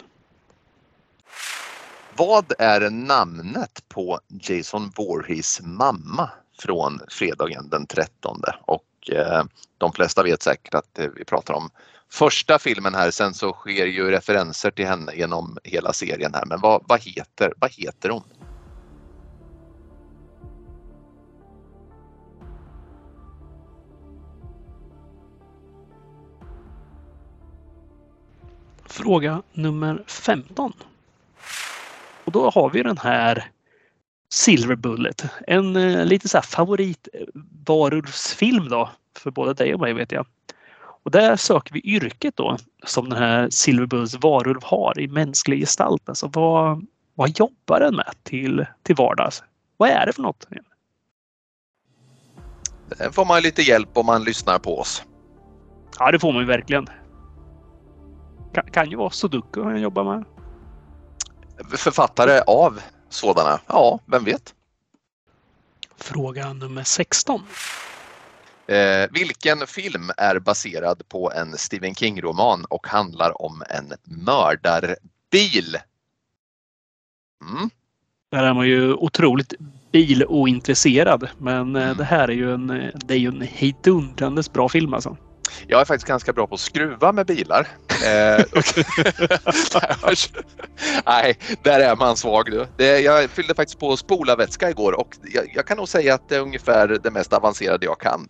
Vad 2.16 2.52
är 2.58 2.90
namnet 2.90 3.84
på 3.88 4.20
Jason 4.28 4.92
Voorhees 4.96 5.60
mamma 5.62 6.30
från 6.62 7.00
fredagen 7.08 7.68
den 7.68 7.86
13? 7.86 8.42
Och 8.60 9.10
eh, 9.12 9.44
de 9.78 9.92
flesta 9.92 10.22
vet 10.22 10.42
säkert 10.42 10.74
att 10.74 10.98
eh, 10.98 11.06
vi 11.16 11.24
pratar 11.24 11.54
om 11.54 11.70
första 12.10 12.58
filmen 12.58 12.94
här. 12.94 13.10
Sen 13.10 13.34
så 13.34 13.52
sker 13.52 13.86
ju 13.86 14.10
referenser 14.10 14.70
till 14.70 14.86
henne 14.86 15.14
genom 15.14 15.58
hela 15.64 15.92
serien 15.92 16.34
här. 16.34 16.44
Men 16.46 16.60
vad, 16.60 16.84
vad, 16.88 17.00
heter, 17.00 17.52
vad 17.58 17.72
heter 17.72 18.08
hon? 18.08 18.22
Fråga 28.86 29.42
nummer 29.52 30.04
15. 30.06 30.72
Och 32.24 32.32
då 32.32 32.50
har 32.50 32.70
vi 32.70 32.82
den 32.82 32.98
här 32.98 33.50
Silver 34.32 34.76
Bullet. 34.76 35.24
En 35.46 35.76
eh, 35.76 36.04
lite 36.04 36.28
så 36.28 36.36
här 36.36 36.42
favorit 36.42 37.08
varulvsfilm 37.66 38.68
då 38.68 38.90
för 39.18 39.30
både 39.30 39.54
dig 39.54 39.74
och 39.74 39.80
mig 39.80 39.92
vet 39.92 40.12
jag. 40.12 40.26
Och 40.74 41.10
där 41.10 41.36
söker 41.36 41.74
vi 41.74 41.80
yrket 41.80 42.36
då 42.36 42.56
som 42.84 43.08
den 43.08 43.18
här 43.18 43.50
Silver 43.50 43.86
Bullets 43.86 44.14
varulv 44.20 44.60
har 44.62 45.00
i 45.00 45.08
mänsklig 45.08 45.60
gestalt. 45.60 46.08
Alltså 46.08 46.30
vad, 46.32 46.86
vad 47.14 47.38
jobbar 47.38 47.80
den 47.80 47.96
med 47.96 48.14
till, 48.22 48.66
till 48.82 48.96
vardags? 48.96 49.42
Vad 49.76 49.88
är 49.88 50.06
det 50.06 50.12
för 50.12 50.22
något? 50.22 50.46
Där 52.98 53.10
får 53.10 53.24
man 53.24 53.42
lite 53.42 53.62
hjälp 53.62 53.88
om 53.92 54.06
man 54.06 54.24
lyssnar 54.24 54.58
på 54.58 54.78
oss. 54.78 55.04
Ja, 55.98 56.10
det 56.10 56.18
får 56.18 56.32
man 56.32 56.42
ju 56.42 56.48
verkligen. 56.48 56.86
Kan, 58.54 58.64
kan 58.70 58.90
ju 58.90 58.96
vara 58.96 59.10
sudoku 59.10 59.62
han 59.62 59.80
jobbar 59.80 60.04
med. 60.04 60.24
Författare 61.76 62.40
av 62.46 62.80
sådana? 63.12 63.60
Ja, 63.66 63.98
vem 64.06 64.24
vet? 64.24 64.54
Fråga 65.96 66.52
nummer 66.52 66.84
16. 66.84 67.40
Eh, 68.66 69.10
vilken 69.10 69.66
film 69.66 70.10
är 70.16 70.38
baserad 70.38 71.08
på 71.08 71.32
en 71.32 71.58
Stephen 71.58 71.94
King-roman 71.94 72.64
och 72.64 72.86
handlar 72.86 73.42
om 73.42 73.62
en 73.68 73.92
mördarbil? 74.04 75.76
Mm. 77.42 77.70
Där 78.30 78.42
är 78.44 78.54
man 78.54 78.66
ju 78.66 78.92
otroligt 78.94 79.54
bilointresserad. 79.92 81.28
Men 81.38 81.76
eh, 81.76 81.82
Mm. 81.82 81.96
det 81.96 82.04
här 82.04 82.28
är 82.28 82.32
ju 82.32 82.54
en, 82.54 82.70
eh, 82.70 82.90
det 82.94 83.14
är 83.14 83.18
ju 83.18 83.28
en 83.28 83.40
hejdundrandes 83.42 84.52
bra 84.52 84.68
film 84.68 84.94
alltså. 84.94 85.16
Jag 85.68 85.80
är 85.80 85.84
faktiskt 85.84 86.08
ganska 86.08 86.32
bra 86.32 86.46
på 86.46 86.54
att 86.54 86.60
skruva 86.60 87.12
med 87.12 87.26
bilar. 87.26 87.68
Eh, 88.04 88.44
Nej, 91.06 91.38
där 91.62 91.80
är 91.80 91.96
man 91.96 92.16
svag 92.16 92.66
du. 92.76 92.84
Jag 92.84 93.30
fyllde 93.30 93.54
faktiskt 93.54 93.78
på 93.78 93.96
spolarvätska 93.96 94.70
igår 94.70 94.92
och 94.92 95.16
jag, 95.54 95.66
kan 95.66 95.76
nog 95.76 95.88
säga 95.88 96.14
att 96.14 96.28
det 96.28 96.36
är 96.36 96.40
ungefär 96.40 96.98
det 97.02 97.10
mest 97.10 97.32
avancerade 97.32 97.86
jag 97.86 98.00
kan. 98.00 98.28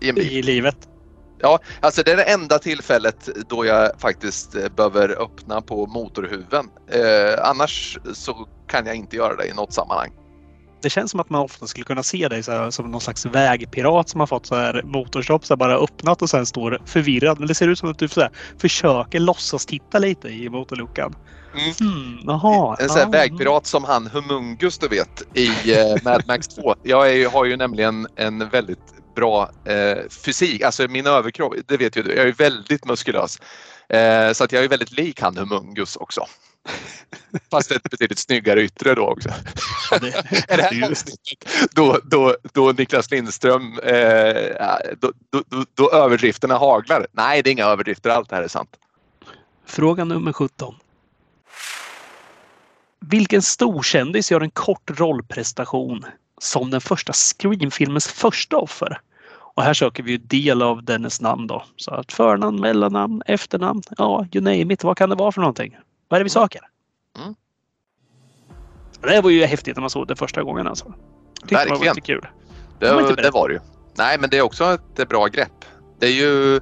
I. 0.00 0.08
I 0.08 0.42
livet. 0.42 0.76
Ja, 1.38 1.58
alltså 1.80 2.02
det 2.02 2.12
är 2.12 2.16
det 2.16 2.22
enda 2.22 2.58
tillfället 2.58 3.28
då 3.48 3.66
jag 3.66 4.00
faktiskt 4.00 4.54
eh, 4.54 4.68
behöver 4.76 5.22
öppna 5.22 5.60
på 5.60 5.86
motorhuven. 5.86 6.68
Eh, 6.90 7.48
annars 7.48 7.98
så 8.12 8.48
kan 8.68 8.86
jag 8.86 8.96
inte 8.96 9.16
göra 9.16 9.36
det 9.36 9.46
i 9.46 9.52
något 9.52 9.72
sammanhang. 9.72 10.10
Det 10.84 10.90
känns 10.90 11.10
som 11.10 11.20
att 11.20 11.30
man 11.30 11.40
ofta 11.40 11.66
skulle 11.66 11.84
kunna 11.84 12.02
se 12.02 12.28
dig 12.28 12.42
så 12.42 12.52
här, 12.52 12.70
som 12.70 12.90
någon 12.90 13.00
slags 13.00 13.26
vägpirat 13.26 14.08
som 14.08 14.20
har 14.20 14.26
fått 14.26 14.46
så 14.46 14.54
här 14.54 14.82
motorstopp, 14.84 15.46
så 15.46 15.54
här, 15.54 15.56
bara 15.56 15.76
öppnat 15.76 16.22
och 16.22 16.30
sen 16.30 16.46
står 16.46 16.82
förvirrad. 16.86 17.38
Men 17.38 17.48
det 17.48 17.54
ser 17.54 17.68
ut 17.68 17.78
som 17.78 17.90
att 17.90 17.98
du 17.98 18.08
så 18.08 18.20
här, 18.20 18.30
försöker 18.58 19.20
låtsas 19.20 19.66
titta 19.66 19.98
lite 19.98 20.28
i 20.28 20.48
motorluckan. 20.48 21.14
Mm. 21.54 21.74
Hmm, 21.80 22.18
jaha. 22.26 22.76
En 22.80 22.88
sån 22.88 22.96
här 22.96 23.04
ja, 23.04 23.10
vägpirat 23.10 23.66
som 23.66 23.84
han 23.84 24.06
Humungus 24.06 24.78
du 24.78 24.88
vet 24.88 25.22
i 25.34 25.72
eh, 25.72 26.02
Mad 26.04 26.22
Max 26.26 26.48
2. 26.48 26.74
Jag 26.82 27.12
är, 27.12 27.30
har 27.30 27.44
ju 27.44 27.56
nämligen 27.56 28.06
en 28.16 28.48
väldigt 28.48 28.94
bra 29.16 29.50
eh, 29.64 29.98
fysik, 30.24 30.62
alltså 30.62 30.88
min 30.88 31.06
överkropp, 31.06 31.54
det 31.66 31.76
vet 31.76 31.96
ju 31.96 32.02
du, 32.02 32.14
jag 32.14 32.28
är 32.28 32.32
väldigt 32.32 32.84
muskulös. 32.84 33.38
Eh, 33.88 34.32
så 34.32 34.44
att 34.44 34.52
jag 34.52 34.64
är 34.64 34.68
väldigt 34.68 34.92
lik 34.92 35.20
han 35.20 35.36
Humungus 35.36 35.96
också. 35.96 36.26
Fast 37.50 37.70
ett 37.70 37.82
betydligt 37.82 38.18
snyggare 38.18 38.62
yttre 38.62 38.94
då 38.94 39.08
också. 39.08 39.28
ja, 39.90 39.98
det, 39.98 40.08
Är 40.48 40.56
det 40.56 40.62
här 40.62 40.90
avsnittet 40.90 41.48
då, 41.72 41.98
då, 42.04 42.36
då 42.52 42.72
Niklas 42.72 43.10
Lindström, 43.10 43.78
eh, 43.78 44.56
då, 45.00 45.12
då, 45.30 45.42
då, 45.48 45.64
då 45.74 45.90
överdrifterna 45.90 46.58
haglar? 46.58 47.06
Nej, 47.12 47.42
det 47.42 47.50
är 47.50 47.52
inga 47.52 47.66
överdrifter, 47.66 48.10
allt 48.10 48.30
det 48.30 48.36
här 48.36 48.42
är 48.42 48.48
sant. 48.48 48.76
Fråga 49.66 50.04
nummer 50.04 50.32
17. 50.32 50.74
Vilken 53.00 53.42
storkändis 53.42 54.30
gör 54.30 54.40
en 54.40 54.50
kort 54.50 54.90
rollprestation 55.00 56.04
som 56.38 56.70
den 56.70 56.80
första 56.80 57.12
Scream-filmens 57.12 58.08
första 58.08 58.56
offer? 58.56 59.00
Och 59.54 59.62
här 59.62 59.74
söker 59.74 60.02
vi 60.02 60.10
ju 60.10 60.18
del 60.18 60.62
av 60.62 60.84
dennes 60.84 61.20
namn 61.20 61.46
då. 61.46 61.64
Så 61.76 61.94
att 61.94 62.12
förnamn, 62.12 62.60
mellannamn, 62.60 63.22
efternamn, 63.26 63.82
ja, 63.98 64.26
you 64.32 64.44
name 64.44 64.74
it. 64.74 64.84
Vad 64.84 64.96
kan 64.96 65.10
det 65.10 65.16
vara 65.16 65.32
för 65.32 65.40
någonting? 65.40 65.76
Vad 66.08 66.16
är 66.16 66.20
det 66.20 66.24
vi 66.24 66.30
söker? 66.30 66.60
Mm. 67.18 67.34
Det 69.00 69.20
var 69.20 69.30
ju 69.30 69.44
häftigt 69.44 69.76
när 69.76 69.80
man 69.80 69.90
såg 69.90 70.08
det 70.08 70.16
första 70.16 70.42
gången 70.42 70.66
alltså. 70.66 70.94
Tyckte 71.40 71.64
det 71.64 71.70
var 71.70 71.78
Verkligen. 71.78 71.94
kul. 71.94 72.26
Det, 72.78 72.86
Det 72.86 73.22
det 73.22 73.30
var 73.30 73.48
det 73.48 73.54
ju. 73.54 73.60
Nej, 73.98 74.18
men 74.20 74.30
det 74.30 74.38
är 74.38 74.42
också 74.42 74.64
ett 74.98 75.08
bra 75.08 75.26
grepp. 75.26 75.64
Det 75.98 76.06
är 76.06 76.12
ju 76.12 76.60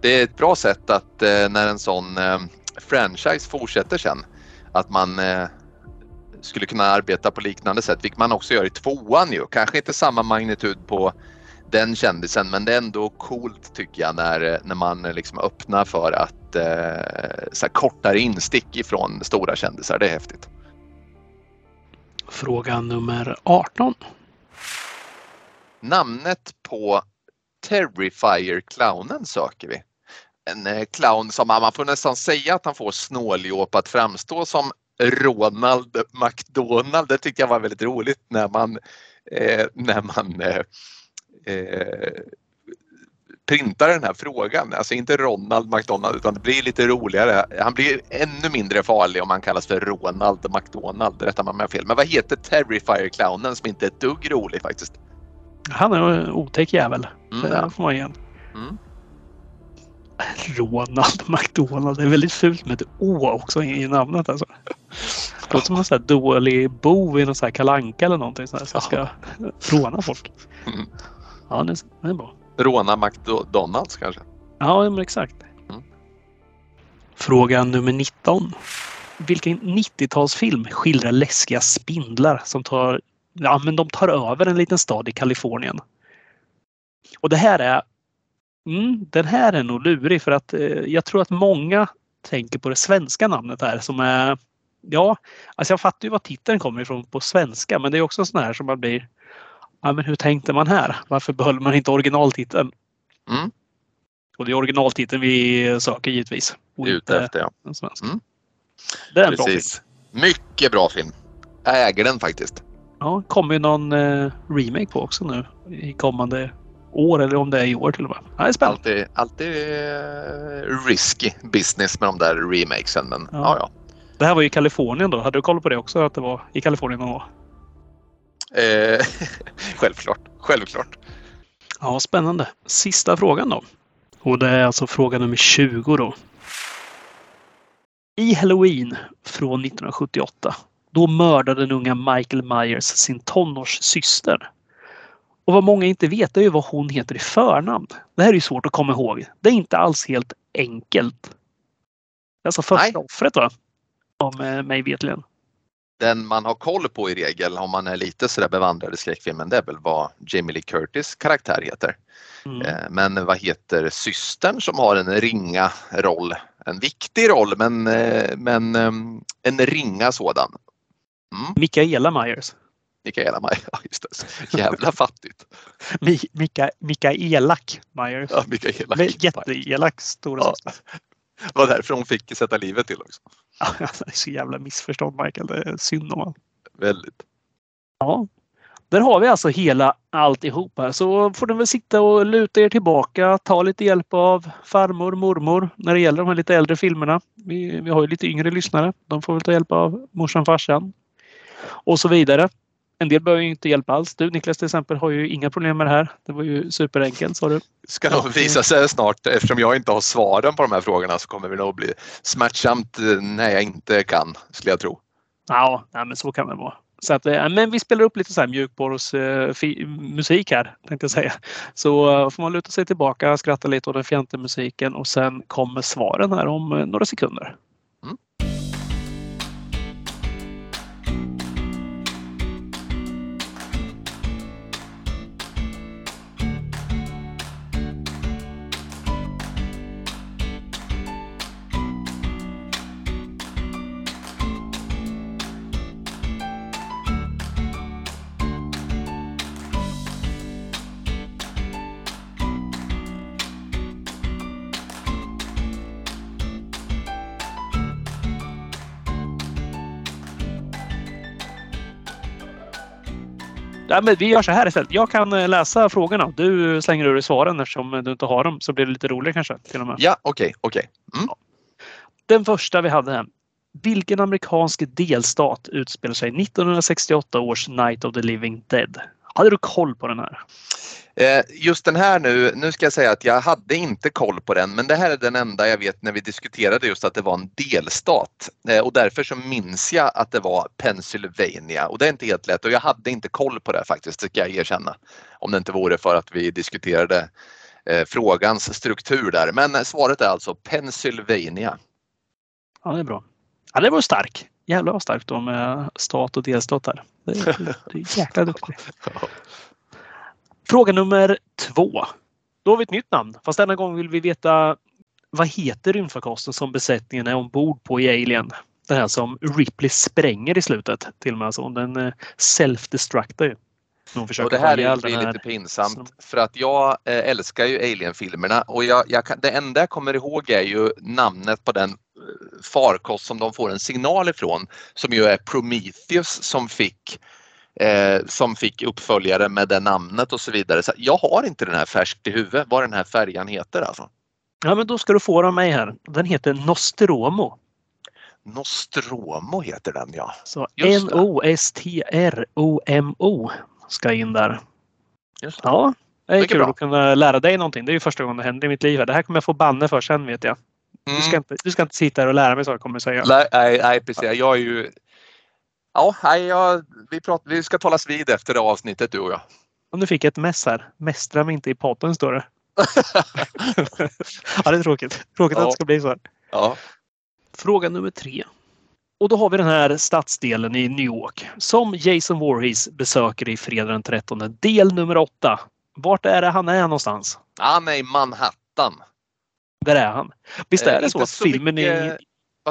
det 0.00 0.08
är 0.08 0.24
ett 0.24 0.36
bra 0.36 0.56
sätt 0.56 0.90
att 0.90 1.22
eh, 1.22 1.48
när 1.48 1.68
en 1.68 1.78
sån 1.78 2.18
eh, 2.18 2.38
franchise 2.76 3.48
fortsätter 3.50 3.98
sen 3.98 4.18
att 4.72 4.90
man 4.90 5.18
eh, 5.18 5.44
skulle 6.40 6.66
kunna 6.66 6.84
arbeta 6.84 7.30
på 7.30 7.40
liknande 7.40 7.82
sätt, 7.82 7.98
vilket 8.02 8.18
man 8.18 8.32
också 8.32 8.54
gör 8.54 8.64
i 8.64 8.70
tvåan 8.70 9.32
ju. 9.32 9.46
Kanske 9.46 9.76
inte 9.76 9.92
samma 9.92 10.22
magnitud 10.22 10.78
på 10.86 11.12
den 11.70 11.96
kändisen, 11.96 12.50
men 12.50 12.64
det 12.64 12.74
är 12.74 12.78
ändå 12.78 13.08
coolt 13.08 13.74
tycker 13.74 14.02
jag 14.02 14.16
när, 14.16 14.60
när 14.64 14.74
man 14.74 15.04
eh, 15.04 15.14
liksom 15.14 15.38
öppnar 15.38 15.84
för 15.84 16.12
att 16.12 16.54
eh, 16.54 17.48
så 17.52 17.68
kortare 17.68 18.18
instick 18.18 18.76
ifrån 18.76 19.24
stora 19.24 19.56
kändisar. 19.56 19.98
Det 19.98 20.06
är 20.06 20.10
häftigt. 20.10 20.48
Fråga 22.28 22.80
nummer 22.80 23.36
18. 23.42 23.94
Namnet 25.80 26.54
på 26.62 27.02
Terrifier-clownen 27.68 29.24
söker 29.24 29.68
vi. 29.68 29.82
En 30.50 30.66
eh, 30.66 30.84
clown 30.84 31.30
som 31.30 31.48
man 31.48 31.72
får 31.72 31.84
nästan 31.84 32.16
säga 32.16 32.54
att 32.54 32.64
han 32.64 32.74
får 32.74 32.90
snåljåp 32.90 33.74
att 33.74 33.88
framstå 33.88 34.46
som 34.46 34.70
Ronald 35.02 35.96
McDonald. 36.12 37.08
Det 37.08 37.18
tyckte 37.18 37.42
jag 37.42 37.48
var 37.48 37.60
väldigt 37.60 37.82
roligt 37.82 38.20
när 38.28 38.48
man, 38.48 38.78
eh, 39.32 39.66
när 39.74 40.02
man 40.02 40.40
eh, 40.40 40.62
eh, 41.48 42.22
printar 43.48 43.88
den 43.88 44.04
här 44.04 44.14
frågan. 44.14 44.72
Alltså 44.74 44.94
inte 44.94 45.16
Ronald 45.16 45.74
McDonald 45.74 46.16
utan 46.16 46.34
det 46.34 46.40
blir 46.40 46.62
lite 46.62 46.86
roligare. 46.86 47.44
Han 47.60 47.74
blir 47.74 48.00
ännu 48.10 48.50
mindre 48.52 48.82
farlig 48.82 49.22
om 49.22 49.30
han 49.30 49.40
kallas 49.40 49.66
för 49.66 49.80
Ronald 49.80 50.46
McDonald. 50.54 51.22
Rättar 51.22 51.44
man 51.44 51.56
mig 51.56 51.68
fel. 51.68 51.86
Men 51.86 51.96
vad 51.96 52.06
heter 52.06 52.36
Terrifier-clownen 52.36 53.54
som 53.56 53.68
inte 53.68 53.86
är 53.86 53.90
ett 53.90 54.00
dugg 54.00 54.30
rolig 54.30 54.62
faktiskt? 54.62 54.92
Han 55.70 55.92
är 55.92 56.10
en 56.10 56.30
otäck 56.30 56.72
jävel. 56.72 57.06
Mm, 57.32 57.52
ja. 57.52 57.70
får 57.70 57.82
man 57.82 57.94
igen. 57.94 58.12
Mm. 58.54 58.78
Ronald 60.56 61.22
McDonald. 61.26 61.96
Det 61.96 62.02
är 62.02 62.08
väldigt 62.08 62.32
fult 62.32 62.66
med 62.66 62.82
ett 62.82 62.88
Å 62.98 63.30
också 63.30 63.62
i 63.62 63.88
namnet. 63.88 64.28
Alltså. 64.28 64.44
Det 65.48 65.54
låter 65.54 65.66
som 65.66 65.76
en 65.76 65.84
sån 65.84 65.98
här 65.98 66.06
dålig 66.06 66.70
bov 66.70 67.20
i 67.20 67.24
någon 67.24 67.34
sån 67.34 67.46
här 67.46 67.50
kalanka 67.50 68.06
eller 68.06 68.16
någonting 68.16 68.46
sånt 68.46 68.68
som 68.68 68.80
ska 68.80 69.06
råna 69.70 70.02
folk. 70.02 70.32
Mm. 70.66 70.86
Ja, 71.48 71.64
det 71.64 71.72
är, 71.72 71.78
det 72.02 72.08
är 72.08 72.14
bra. 72.14 72.32
Rona 72.56 72.96
McDonalds 72.96 73.96
kanske? 73.96 74.20
Ja, 74.58 74.90
men 74.90 74.98
exakt. 74.98 75.36
Mm. 75.68 75.82
Fråga 77.14 77.64
nummer 77.64 77.92
19. 77.92 78.52
Vilken 79.16 79.60
90-talsfilm 79.60 80.70
skildrar 80.70 81.12
läskiga 81.12 81.60
spindlar 81.60 82.42
som 82.44 82.62
tar, 82.62 83.00
ja, 83.32 83.60
men 83.64 83.76
de 83.76 83.88
tar 83.88 84.08
över 84.08 84.46
en 84.46 84.56
liten 84.56 84.78
stad 84.78 85.08
i 85.08 85.12
Kalifornien? 85.12 85.80
Och 87.20 87.28
det 87.28 87.36
här 87.36 87.58
är 87.58 87.82
mm, 88.66 89.06
den 89.10 89.24
här 89.24 89.52
är 89.52 89.62
nog 89.62 89.82
lurig 89.82 90.22
för 90.22 90.30
att 90.30 90.54
eh, 90.54 90.60
jag 90.66 91.04
tror 91.04 91.22
att 91.22 91.30
många 91.30 91.88
tänker 92.28 92.58
på 92.58 92.68
det 92.68 92.76
svenska 92.76 93.28
namnet 93.28 93.62
här 93.62 93.78
som 93.78 94.00
är 94.00 94.38
Ja, 94.80 95.16
alltså 95.54 95.72
jag 95.72 95.80
fattar 95.80 96.06
ju 96.06 96.10
var 96.10 96.18
titeln 96.18 96.58
kommer 96.58 96.80
ifrån 96.80 97.04
på 97.04 97.20
svenska 97.20 97.78
men 97.78 97.92
det 97.92 97.98
är 97.98 98.02
också 98.02 98.24
sån 98.24 98.42
här 98.42 98.52
som 98.52 98.66
man 98.66 98.80
blir 98.80 99.08
Ja, 99.82 99.92
men 99.92 100.04
hur 100.04 100.16
tänkte 100.16 100.52
man 100.52 100.66
här? 100.66 100.96
Varför 101.08 101.32
behöll 101.32 101.60
man 101.60 101.74
inte 101.74 101.90
originaltiteln? 101.90 102.72
Mm. 103.30 103.50
Och 104.38 104.44
det 104.44 104.52
är 104.52 104.54
originaltiteln 104.54 105.22
vi 105.22 105.80
söker 105.80 106.10
givetvis. 106.10 106.56
Och 106.76 106.86
Ute 106.86 107.18
efter 107.18 107.38
ja. 107.38 107.50
Mm. 108.02 108.20
Det 109.14 109.20
är 109.20 109.24
en 109.24 109.36
bra 109.36 109.44
film. 109.44 109.56
Precis. 109.56 109.82
Mycket 110.12 110.72
bra 110.72 110.88
film. 110.88 111.08
Jag 111.64 111.88
äger 111.88 112.04
den 112.04 112.20
faktiskt. 112.20 112.62
Ja, 113.00 113.22
kommer 113.28 113.54
ju 113.54 113.60
någon 113.60 113.92
eh, 113.92 114.32
remake 114.48 114.86
på 114.86 115.00
också 115.00 115.24
nu 115.24 115.46
i 115.76 115.92
kommande 115.92 116.50
år 116.92 117.22
eller 117.22 117.36
om 117.36 117.50
det 117.50 117.60
är 117.60 117.64
i 117.64 117.74
år 117.74 117.92
till 117.92 118.04
och 118.04 118.10
med. 118.10 118.18
Ja, 118.36 118.42
det 118.42 118.48
är 118.48 118.52
spännande. 118.52 118.78
Alltid, 118.80 119.06
alltid 119.14 119.48
eh, 119.48 120.86
risky 120.86 121.30
business 121.42 122.00
med 122.00 122.08
de 122.08 122.18
där 122.18 122.34
remakesen 122.34 123.06
men 123.08 123.28
Ja. 123.32 123.38
ja 123.38 123.56
ja. 123.60 123.70
Det 124.18 124.26
här 124.26 124.34
var 124.34 124.42
ju 124.42 124.46
i 124.46 124.50
Kalifornien 124.50 125.10
då. 125.10 125.20
Hade 125.20 125.38
du 125.38 125.42
koll 125.42 125.60
på 125.60 125.68
det 125.68 125.76
också? 125.76 126.04
Att 126.04 126.14
det 126.14 126.20
var 126.20 126.42
i 126.52 126.60
Kalifornien 126.60 127.00
då? 127.00 127.22
Eh, 128.54 129.06
självklart, 129.76 130.20
självklart. 130.38 130.98
Ja, 131.80 132.00
spännande. 132.00 132.48
Sista 132.66 133.16
frågan 133.16 133.48
då. 133.48 133.62
Och 134.20 134.38
det 134.38 134.48
är 134.48 134.64
alltså 134.64 134.86
fråga 134.86 135.18
nummer 135.18 135.36
20 135.36 135.96
då. 135.96 136.14
I 138.16 138.34
Halloween 138.34 138.96
från 139.24 139.60
1978 139.64 140.54
då 140.90 141.06
mördade 141.06 141.60
den 141.60 141.72
unga 141.72 141.94
Michael 141.94 142.42
Myers 142.42 142.84
sin 142.84 143.20
tonårssyster. 143.20 144.50
Och 145.44 145.54
vad 145.54 145.64
många 145.64 145.86
inte 145.86 146.06
vet 146.06 146.36
är 146.36 146.40
ju 146.40 146.48
vad 146.48 146.64
hon 146.64 146.88
heter 146.88 147.14
i 147.14 147.18
förnamn. 147.18 147.86
Det 148.14 148.22
här 148.22 148.30
är 148.30 148.34
ju 148.34 148.40
svårt 148.40 148.66
att 148.66 148.72
komma 148.72 148.92
ihåg. 148.92 149.24
Det 149.40 149.48
är 149.48 149.52
inte 149.52 149.78
alls 149.78 150.08
helt 150.08 150.32
enkelt. 150.54 151.36
Alltså 152.44 152.62
första 152.62 152.84
Nej. 152.98 153.06
offret 153.12 153.36
va? 153.36 153.50
Om 154.16 154.40
eh, 154.40 154.62
mig 154.62 154.82
vetligen. 154.82 155.22
Den 155.98 156.26
man 156.26 156.44
har 156.44 156.54
koll 156.54 156.88
på 156.88 157.10
i 157.10 157.14
regel 157.14 157.58
om 157.58 157.70
man 157.70 157.86
är 157.86 157.96
lite 157.96 158.28
sådär 158.28 158.48
bevandrad 158.48 158.94
i 158.94 158.96
skräckfilmen 158.96 159.48
det 159.48 159.56
är 159.56 159.62
väl 159.62 159.78
vad 159.78 160.10
Jamie 160.26 160.54
Lee 160.54 160.62
Curtis 160.62 161.14
karaktär 161.14 161.62
heter. 161.62 161.96
Mm. 162.44 162.62
Eh, 162.62 162.76
Men 162.90 163.24
vad 163.24 163.38
heter 163.38 163.88
systern 163.90 164.60
som 164.60 164.78
har 164.78 164.96
en 164.96 165.20
ringa 165.20 165.72
roll? 165.90 166.34
En 166.66 166.78
viktig 166.78 167.28
roll 167.28 167.54
men, 167.56 167.86
eh, 167.86 168.36
men 168.36 168.74
eh, 168.76 168.92
en 169.42 169.58
ringa 169.58 170.12
sådan. 170.12 170.52
Mm, 171.34 171.52
Mikaela 171.56 172.10
Myers. 172.10 172.54
Mikaela. 173.04 173.40
Ja, 173.72 173.78
just 173.84 174.02
det. 174.50 174.58
Jävla 174.58 174.92
fattigt. 174.92 175.44
Mi- 176.00 176.28
Mika, 176.32 176.70
Mikaelak 176.78 177.80
Myers. 177.92 178.30
Ja, 178.30 178.44
Mikaela 178.46 178.96
Men 178.96 178.98
Maj. 178.98 179.16
Jätteelak 179.20 180.00
stora 180.00 180.42
Ja. 180.64 180.72
Det 181.42 181.58
var 181.58 181.66
därför 181.66 181.94
hon 181.94 182.04
fick 182.04 182.36
sätta 182.36 182.56
livet 182.56 182.86
till 182.86 183.00
också. 183.00 183.20
Det 183.78 184.10
är 184.10 184.16
så 184.16 184.30
jävla 184.30 184.58
missförstånd 184.58 185.20
Michael. 185.24 185.46
Det 185.46 185.56
är 185.56 185.76
synd 185.76 186.12
om 186.12 186.18
honom. 186.18 186.34
Väldigt. 186.78 187.22
Ja. 187.98 188.26
Där 188.88 189.00
har 189.00 189.20
vi 189.20 189.28
alltså 189.28 189.48
hela 189.48 189.94
alltihopa. 190.10 190.92
Så 190.92 191.32
får 191.32 191.46
ni 191.46 191.54
väl 191.54 191.66
sitta 191.66 192.00
och 192.00 192.26
luta 192.26 192.60
er 192.60 192.68
tillbaka. 192.68 193.38
Ta 193.38 193.62
lite 193.62 193.84
hjälp 193.84 194.14
av 194.14 194.50
farmor, 194.64 195.12
mormor 195.12 195.70
när 195.76 195.94
det 195.94 196.00
gäller 196.00 196.18
de 196.18 196.26
här 196.26 196.34
lite 196.34 196.54
äldre 196.54 196.76
filmerna. 196.76 197.20
Vi, 197.34 197.80
vi 197.80 197.90
har 197.90 198.00
ju 198.00 198.06
lite 198.06 198.26
yngre 198.26 198.50
lyssnare. 198.50 198.92
De 199.06 199.22
får 199.22 199.32
väl 199.32 199.42
ta 199.42 199.52
hjälp 199.52 199.72
av 199.72 200.08
morsan, 200.10 200.44
farsan. 200.44 200.92
Och 201.64 202.00
så 202.00 202.08
vidare. 202.08 202.48
En 202.98 203.08
del 203.08 203.20
behöver 203.20 203.42
ju 203.42 203.50
inte 203.50 203.68
hjälp 203.68 203.90
alls. 203.90 204.14
Du 204.14 204.30
Niklas 204.30 204.58
till 204.58 204.64
exempel 204.64 204.96
har 204.96 205.10
ju 205.10 205.28
inga 205.28 205.50
problem 205.50 205.76
med 205.76 205.86
det 205.86 205.90
här. 205.90 206.08
Det 206.26 206.32
var 206.32 206.42
ju 206.42 206.70
superenkelt 206.70 207.36
sa 207.36 207.48
du. 207.48 207.60
ska 207.88 208.10
nog 208.10 208.34
visa 208.34 208.62
sig 208.62 208.88
snart 208.88 209.26
eftersom 209.26 209.58
jag 209.58 209.76
inte 209.76 209.92
har 209.92 210.00
svaren 210.00 210.56
på 210.56 210.62
de 210.62 210.72
här 210.72 210.80
frågorna 210.80 211.18
så 211.18 211.28
kommer 211.28 211.48
det 211.48 211.56
nog 211.56 211.74
bli 211.74 211.92
smärtsamt 212.22 212.98
eh, 212.98 213.22
när 213.22 213.50
jag 213.50 213.62
inte 213.62 214.02
kan 214.02 214.34
skulle 214.50 214.70
jag 214.70 214.80
tro. 214.80 215.00
Ja, 215.48 215.84
nej, 215.94 216.06
men 216.06 216.16
så 216.16 216.32
kan 216.32 216.48
det 216.48 216.54
vara. 216.54 216.74
Så 217.02 217.14
att, 217.14 217.26
eh, 217.26 217.48
men 217.48 217.70
vi 217.70 217.80
spelar 217.80 218.04
upp 218.04 218.16
lite 218.16 218.32
så 218.32 218.40
här 218.40 218.48
mjukborrsmusik 218.48 220.50
här, 220.50 220.76
tänkte 220.88 221.04
jag 221.04 221.10
säga. 221.10 221.32
Så 221.74 222.10
eh, 222.10 222.30
får 222.30 222.42
man 222.42 222.52
luta 222.52 222.70
sig 222.70 222.86
tillbaka, 222.86 223.36
skratta 223.36 223.68
lite 223.68 223.90
åt 223.90 223.94
den 223.94 224.04
fjantiga 224.04 224.40
musiken 224.40 224.94
och 224.94 225.06
sen 225.06 225.42
kommer 225.46 225.82
svaren 225.82 226.32
här 226.32 226.46
om 226.46 226.72
eh, 226.72 226.86
några 226.86 227.04
sekunder. 227.04 227.56
Ja, 263.88 264.00
men 264.02 264.14
vi 264.14 264.26
gör 264.26 264.42
så 264.42 264.52
här 264.52 264.66
istället. 264.66 264.92
Jag 264.92 265.10
kan 265.10 265.32
eh, 265.32 265.48
läsa 265.48 265.88
frågorna. 265.88 266.32
Du 266.36 266.82
slänger 266.82 267.04
ur 267.04 267.14
dig 267.14 267.22
svaren 267.22 267.60
eftersom 267.60 267.90
du 268.04 268.12
inte 268.12 268.24
har 268.24 268.44
dem. 268.44 268.60
Så 268.60 268.72
blir 268.72 268.86
det 268.86 268.92
lite 268.92 269.08
roligare 269.08 269.32
kanske. 269.32 269.58
Till 269.58 269.80
och 269.80 269.86
med. 269.86 269.96
Ja, 269.98 270.16
okej, 270.22 270.54
okej. 270.60 270.90
Mm. 271.16 271.28
Den 272.26 272.44
första 272.44 272.80
vi 272.80 272.88
hade 272.88 273.12
här. 273.12 273.26
Vilken 273.82 274.20
amerikansk 274.20 274.82
delstat 274.86 275.68
utspelar 275.72 276.14
sig 276.14 276.28
i 276.28 276.42
1968 276.42 277.40
års 277.40 277.68
Night 277.68 278.04
of 278.04 278.14
the 278.14 278.22
Living 278.22 278.64
Dead? 278.66 279.00
Hade 279.34 279.50
du 279.50 279.58
koll 279.60 279.94
på 279.94 280.06
den 280.06 280.18
här? 280.18 280.38
Eh, 281.20 281.44
Just 281.48 281.84
den 281.84 281.96
här 281.96 282.18
nu, 282.18 282.52
nu 282.54 282.72
ska 282.72 282.86
jag 282.86 282.92
säga 282.92 283.10
att 283.10 283.24
jag 283.24 283.40
hade 283.40 283.74
inte 283.76 284.10
koll 284.10 284.40
på 284.40 284.54
den 284.54 284.74
men 284.74 284.86
det 284.86 284.96
här 284.96 285.10
är 285.10 285.16
den 285.16 285.36
enda 285.36 285.68
jag 285.68 285.78
vet 285.78 286.02
när 286.02 286.12
vi 286.12 286.20
diskuterade 286.20 286.86
just 286.86 287.04
att 287.04 287.14
det 287.14 287.22
var 287.22 287.34
en 287.34 287.50
delstat 287.70 288.48
Eh, 288.68 288.80
och 288.80 288.92
därför 288.92 289.22
så 289.22 289.36
minns 289.36 289.92
jag 289.92 290.10
att 290.14 290.30
det 290.30 290.40
var 290.40 290.68
Pennsylvania 290.76 291.86
och 291.86 291.98
det 291.98 292.06
är 292.06 292.08
inte 292.10 292.26
helt 292.26 292.46
lätt 292.46 292.64
och 292.64 292.70
jag 292.70 292.80
hade 292.80 293.10
inte 293.10 293.28
koll 293.28 293.60
på 293.60 293.72
det 293.72 293.84
faktiskt, 293.84 294.20
det 294.20 294.26
ska 294.26 294.40
jag 294.40 294.50
erkänna. 294.50 294.96
Om 295.38 295.50
det 295.50 295.58
inte 295.58 295.72
vore 295.72 295.98
för 295.98 296.14
att 296.16 296.32
vi 296.32 296.50
diskuterade 296.50 297.30
eh, 297.86 298.04
frågans 298.04 298.74
struktur 298.74 299.30
där 299.30 299.52
men 299.52 299.84
svaret 299.84 300.20
är 300.20 300.28
alltså 300.28 300.54
Pennsylvania. 300.54 301.78
Ja, 302.84 302.92
det 302.92 303.00
är 303.00 303.04
bra. 303.04 303.24
Ja, 303.74 303.80
det 303.80 303.90
var 303.90 304.00
stark. 304.00 304.46
Jävlar 304.66 304.92
vad 304.92 305.02
starkt 305.02 305.30
med 305.30 305.90
stat 305.96 306.36
och 306.36 306.42
delstat 306.42 306.86
här. 306.86 307.02
Det 307.24 307.32
är, 307.32 307.76
det 307.92 307.98
är 307.98 308.18
jäkla 308.18 308.44
duktigt. 308.44 308.90
Fråga 310.70 310.92
nummer 310.92 311.38
två. 311.60 312.04
Då 312.62 312.70
har 312.70 312.76
vi 312.76 312.82
ett 312.82 312.90
nytt 312.90 313.10
namn. 313.10 313.34
Fast 313.44 313.56
denna 313.56 313.74
gång 313.74 313.96
vill 313.96 314.08
vi 314.08 314.20
veta 314.20 314.76
vad 315.30 315.48
heter 315.48 315.92
rymdfarkosten 315.92 316.52
som 316.52 316.72
besättningen 316.72 317.26
är 317.26 317.34
ombord 317.34 317.82
på 317.84 318.00
i 318.00 318.08
Alien? 318.08 318.50
Den 318.88 318.96
här 318.96 319.08
som 319.08 319.38
Ripley 319.40 319.88
spränger 319.88 320.58
i 320.58 320.62
slutet. 320.62 321.08
Till 321.18 321.32
och 321.32 321.38
med 321.38 321.46
alltså. 321.46 321.68
Den 321.68 321.96
eh, 321.96 322.12
self-destructar 322.36 323.44
ju. 323.44 323.56
Och 324.16 324.50
det 324.50 324.58
här 324.58 324.76
den 324.76 324.86
här- 324.86 325.26
lite 325.26 325.38
pinsamt 325.38 326.12
för 326.18 326.36
att 326.36 326.56
jag 326.56 326.98
eh, 327.04 327.30
älskar 327.30 327.66
ju 327.66 327.78
Alien-filmerna 327.78 328.62
och 328.62 328.84
jag, 328.84 329.04
jag 329.08 329.24
kan, 329.24 329.40
det 329.40 329.50
enda 329.50 329.80
jag 329.80 329.88
kommer 329.90 330.14
ihåg 330.14 330.50
är 330.50 330.62
ju 330.62 330.90
namnet 331.00 331.64
på 331.64 331.72
den 331.72 331.90
farkost 332.62 333.26
som 333.26 333.38
de 333.38 333.52
får 333.52 333.70
en 333.70 333.78
signal 333.78 334.28
ifrån 334.28 334.66
som 334.94 335.12
ju 335.12 335.24
är 335.24 335.36
Prometheus 335.36 336.42
som 336.42 336.68
fick 336.68 337.20
eh, 337.80 338.20
som 338.26 338.56
fick 338.56 338.82
uppföljare 338.82 339.48
med 339.48 339.68
det 339.68 339.80
namnet 339.80 340.32
och 340.32 340.40
så 340.40 340.50
vidare. 340.50 340.82
Så 340.82 340.92
jag 340.96 341.16
har 341.16 341.46
inte 341.46 341.64
den 341.64 341.74
här 341.74 341.86
färskt 341.86 342.26
i 342.26 342.30
huvudet 342.30 342.66
vad 342.70 342.82
den 342.82 342.92
här 342.92 343.04
färjan 343.04 343.48
heter 343.48 343.82
alltså. 343.82 344.08
Ja, 344.64 344.74
men 344.74 344.86
då 344.86 344.98
ska 344.98 345.12
du 345.12 345.20
få 345.20 345.42
den 345.42 345.48
av 345.48 345.54
mig 345.54 345.70
här. 345.70 345.94
Den 346.08 346.26
heter 346.26 346.54
Nostromo. 346.54 347.58
Nostromo 348.44 349.60
heter 349.60 349.92
den 349.92 350.10
ja. 350.14 350.34
Så. 350.44 350.66
N-O-S-T-R-O-M-O 352.18 353.50
ska 353.88 354.12
in 354.12 354.32
där. 354.32 354.60
Just 355.42 355.62
det. 355.62 355.68
Ja, 355.68 355.94
det 356.26 356.34
är 356.38 356.44
kul 356.44 356.58
bra. 356.58 356.68
att 356.70 356.76
kunna 356.76 357.14
lära 357.14 357.40
dig 357.40 357.58
någonting. 357.58 357.84
Det 357.84 357.90
är 357.92 357.94
ju 357.94 358.00
första 358.00 358.22
gången 358.22 358.36
det 358.36 358.42
händer 358.42 358.66
i 358.66 358.68
mitt 358.68 358.82
liv. 358.82 359.06
Det 359.06 359.12
här 359.12 359.22
kommer 359.22 359.36
jag 359.36 359.44
få 359.44 359.52
banne 359.52 359.88
för 359.88 360.00
sen 360.00 360.26
vet 360.26 360.44
jag. 360.44 360.56
Du, 361.04 361.12
ska 361.22 361.28
Mm. 361.30 361.36
inte, 361.36 361.56
du 361.64 361.70
ska 361.70 361.82
inte 361.82 361.96
sitta 361.96 362.20
här 362.22 362.28
och 362.28 362.34
lära 362.34 362.54
mig 362.54 362.64
så 362.64 362.70
jag 362.70 362.80
kommer 362.80 362.98
säga. 362.98 363.24
Nej, 363.26 363.46
nej, 363.52 363.80
nej, 363.82 364.00
precis. 364.00 364.32
Jag 364.32 364.54
är 364.56 364.60
ju... 364.60 364.90
Ja, 365.94 366.14
nej, 366.22 366.42
jag, 366.44 366.84
vi, 367.10 367.20
pratar, 367.20 367.50
vi 367.50 367.62
ska 367.62 367.78
talas 367.78 368.08
vid 368.10 368.30
efter 368.30 368.54
det 368.54 368.60
avsnittet 368.60 369.12
du 369.12 369.18
och 369.18 369.32
jag. 369.32 369.40
Om 369.92 370.00
du 370.00 370.06
fick 370.06 370.24
ett 370.24 370.36
mess 370.36 370.66
här. 370.66 370.88
Mästra 370.96 371.44
mig 371.44 371.54
inte 371.54 371.70
i 371.70 371.74
podden 371.74 372.14
står 372.14 372.32
det. 372.32 372.44
ja, 374.64 374.70
det 374.70 374.76
är 374.78 374.82
tråkigt. 374.82 375.26
Tråkigt 375.36 375.58
Ja. 375.58 375.62
att 375.64 375.68
det 375.70 375.72
ska 375.72 375.84
bli 375.84 376.00
så 376.00 376.08
här. 376.08 376.18
Ja. 376.50 376.76
Fråga 377.56 377.88
nummer 377.88 378.10
tre. 378.10 378.44
Och 379.20 379.28
då 379.28 379.36
har 379.36 379.50
vi 379.50 379.56
den 379.56 379.66
här 379.66 379.96
stadsdelen 379.96 380.76
i 380.76 380.88
New 380.88 381.00
York 381.06 381.46
som 381.58 381.94
Jason 381.94 382.38
Voorhees 382.38 382.88
besöker 382.88 383.48
i 383.48 383.56
fredag 383.56 383.92
den 383.92 384.02
13. 384.02 384.56
Del 384.60 384.94
nummer 384.94 385.16
åtta. 385.16 385.60
Vart 385.96 386.26
är 386.26 386.42
det 386.42 386.48
han 386.50 386.68
är 386.68 386.82
någonstans? 386.82 387.38
Han 387.60 387.88
är 387.88 387.94
i 387.94 388.02
Manhattan. 388.02 388.94
Där 389.84 389.96
är 389.96 390.10
han. 390.10 390.32
Visst 390.68 390.86
Eh, 390.86 390.94
är 390.94 391.00
det 391.00 391.10
så 391.10 391.22
att 391.22 391.28
så 391.28 391.44
filmen 391.44 391.74
mycket- 391.74 391.92
är? 391.92 392.18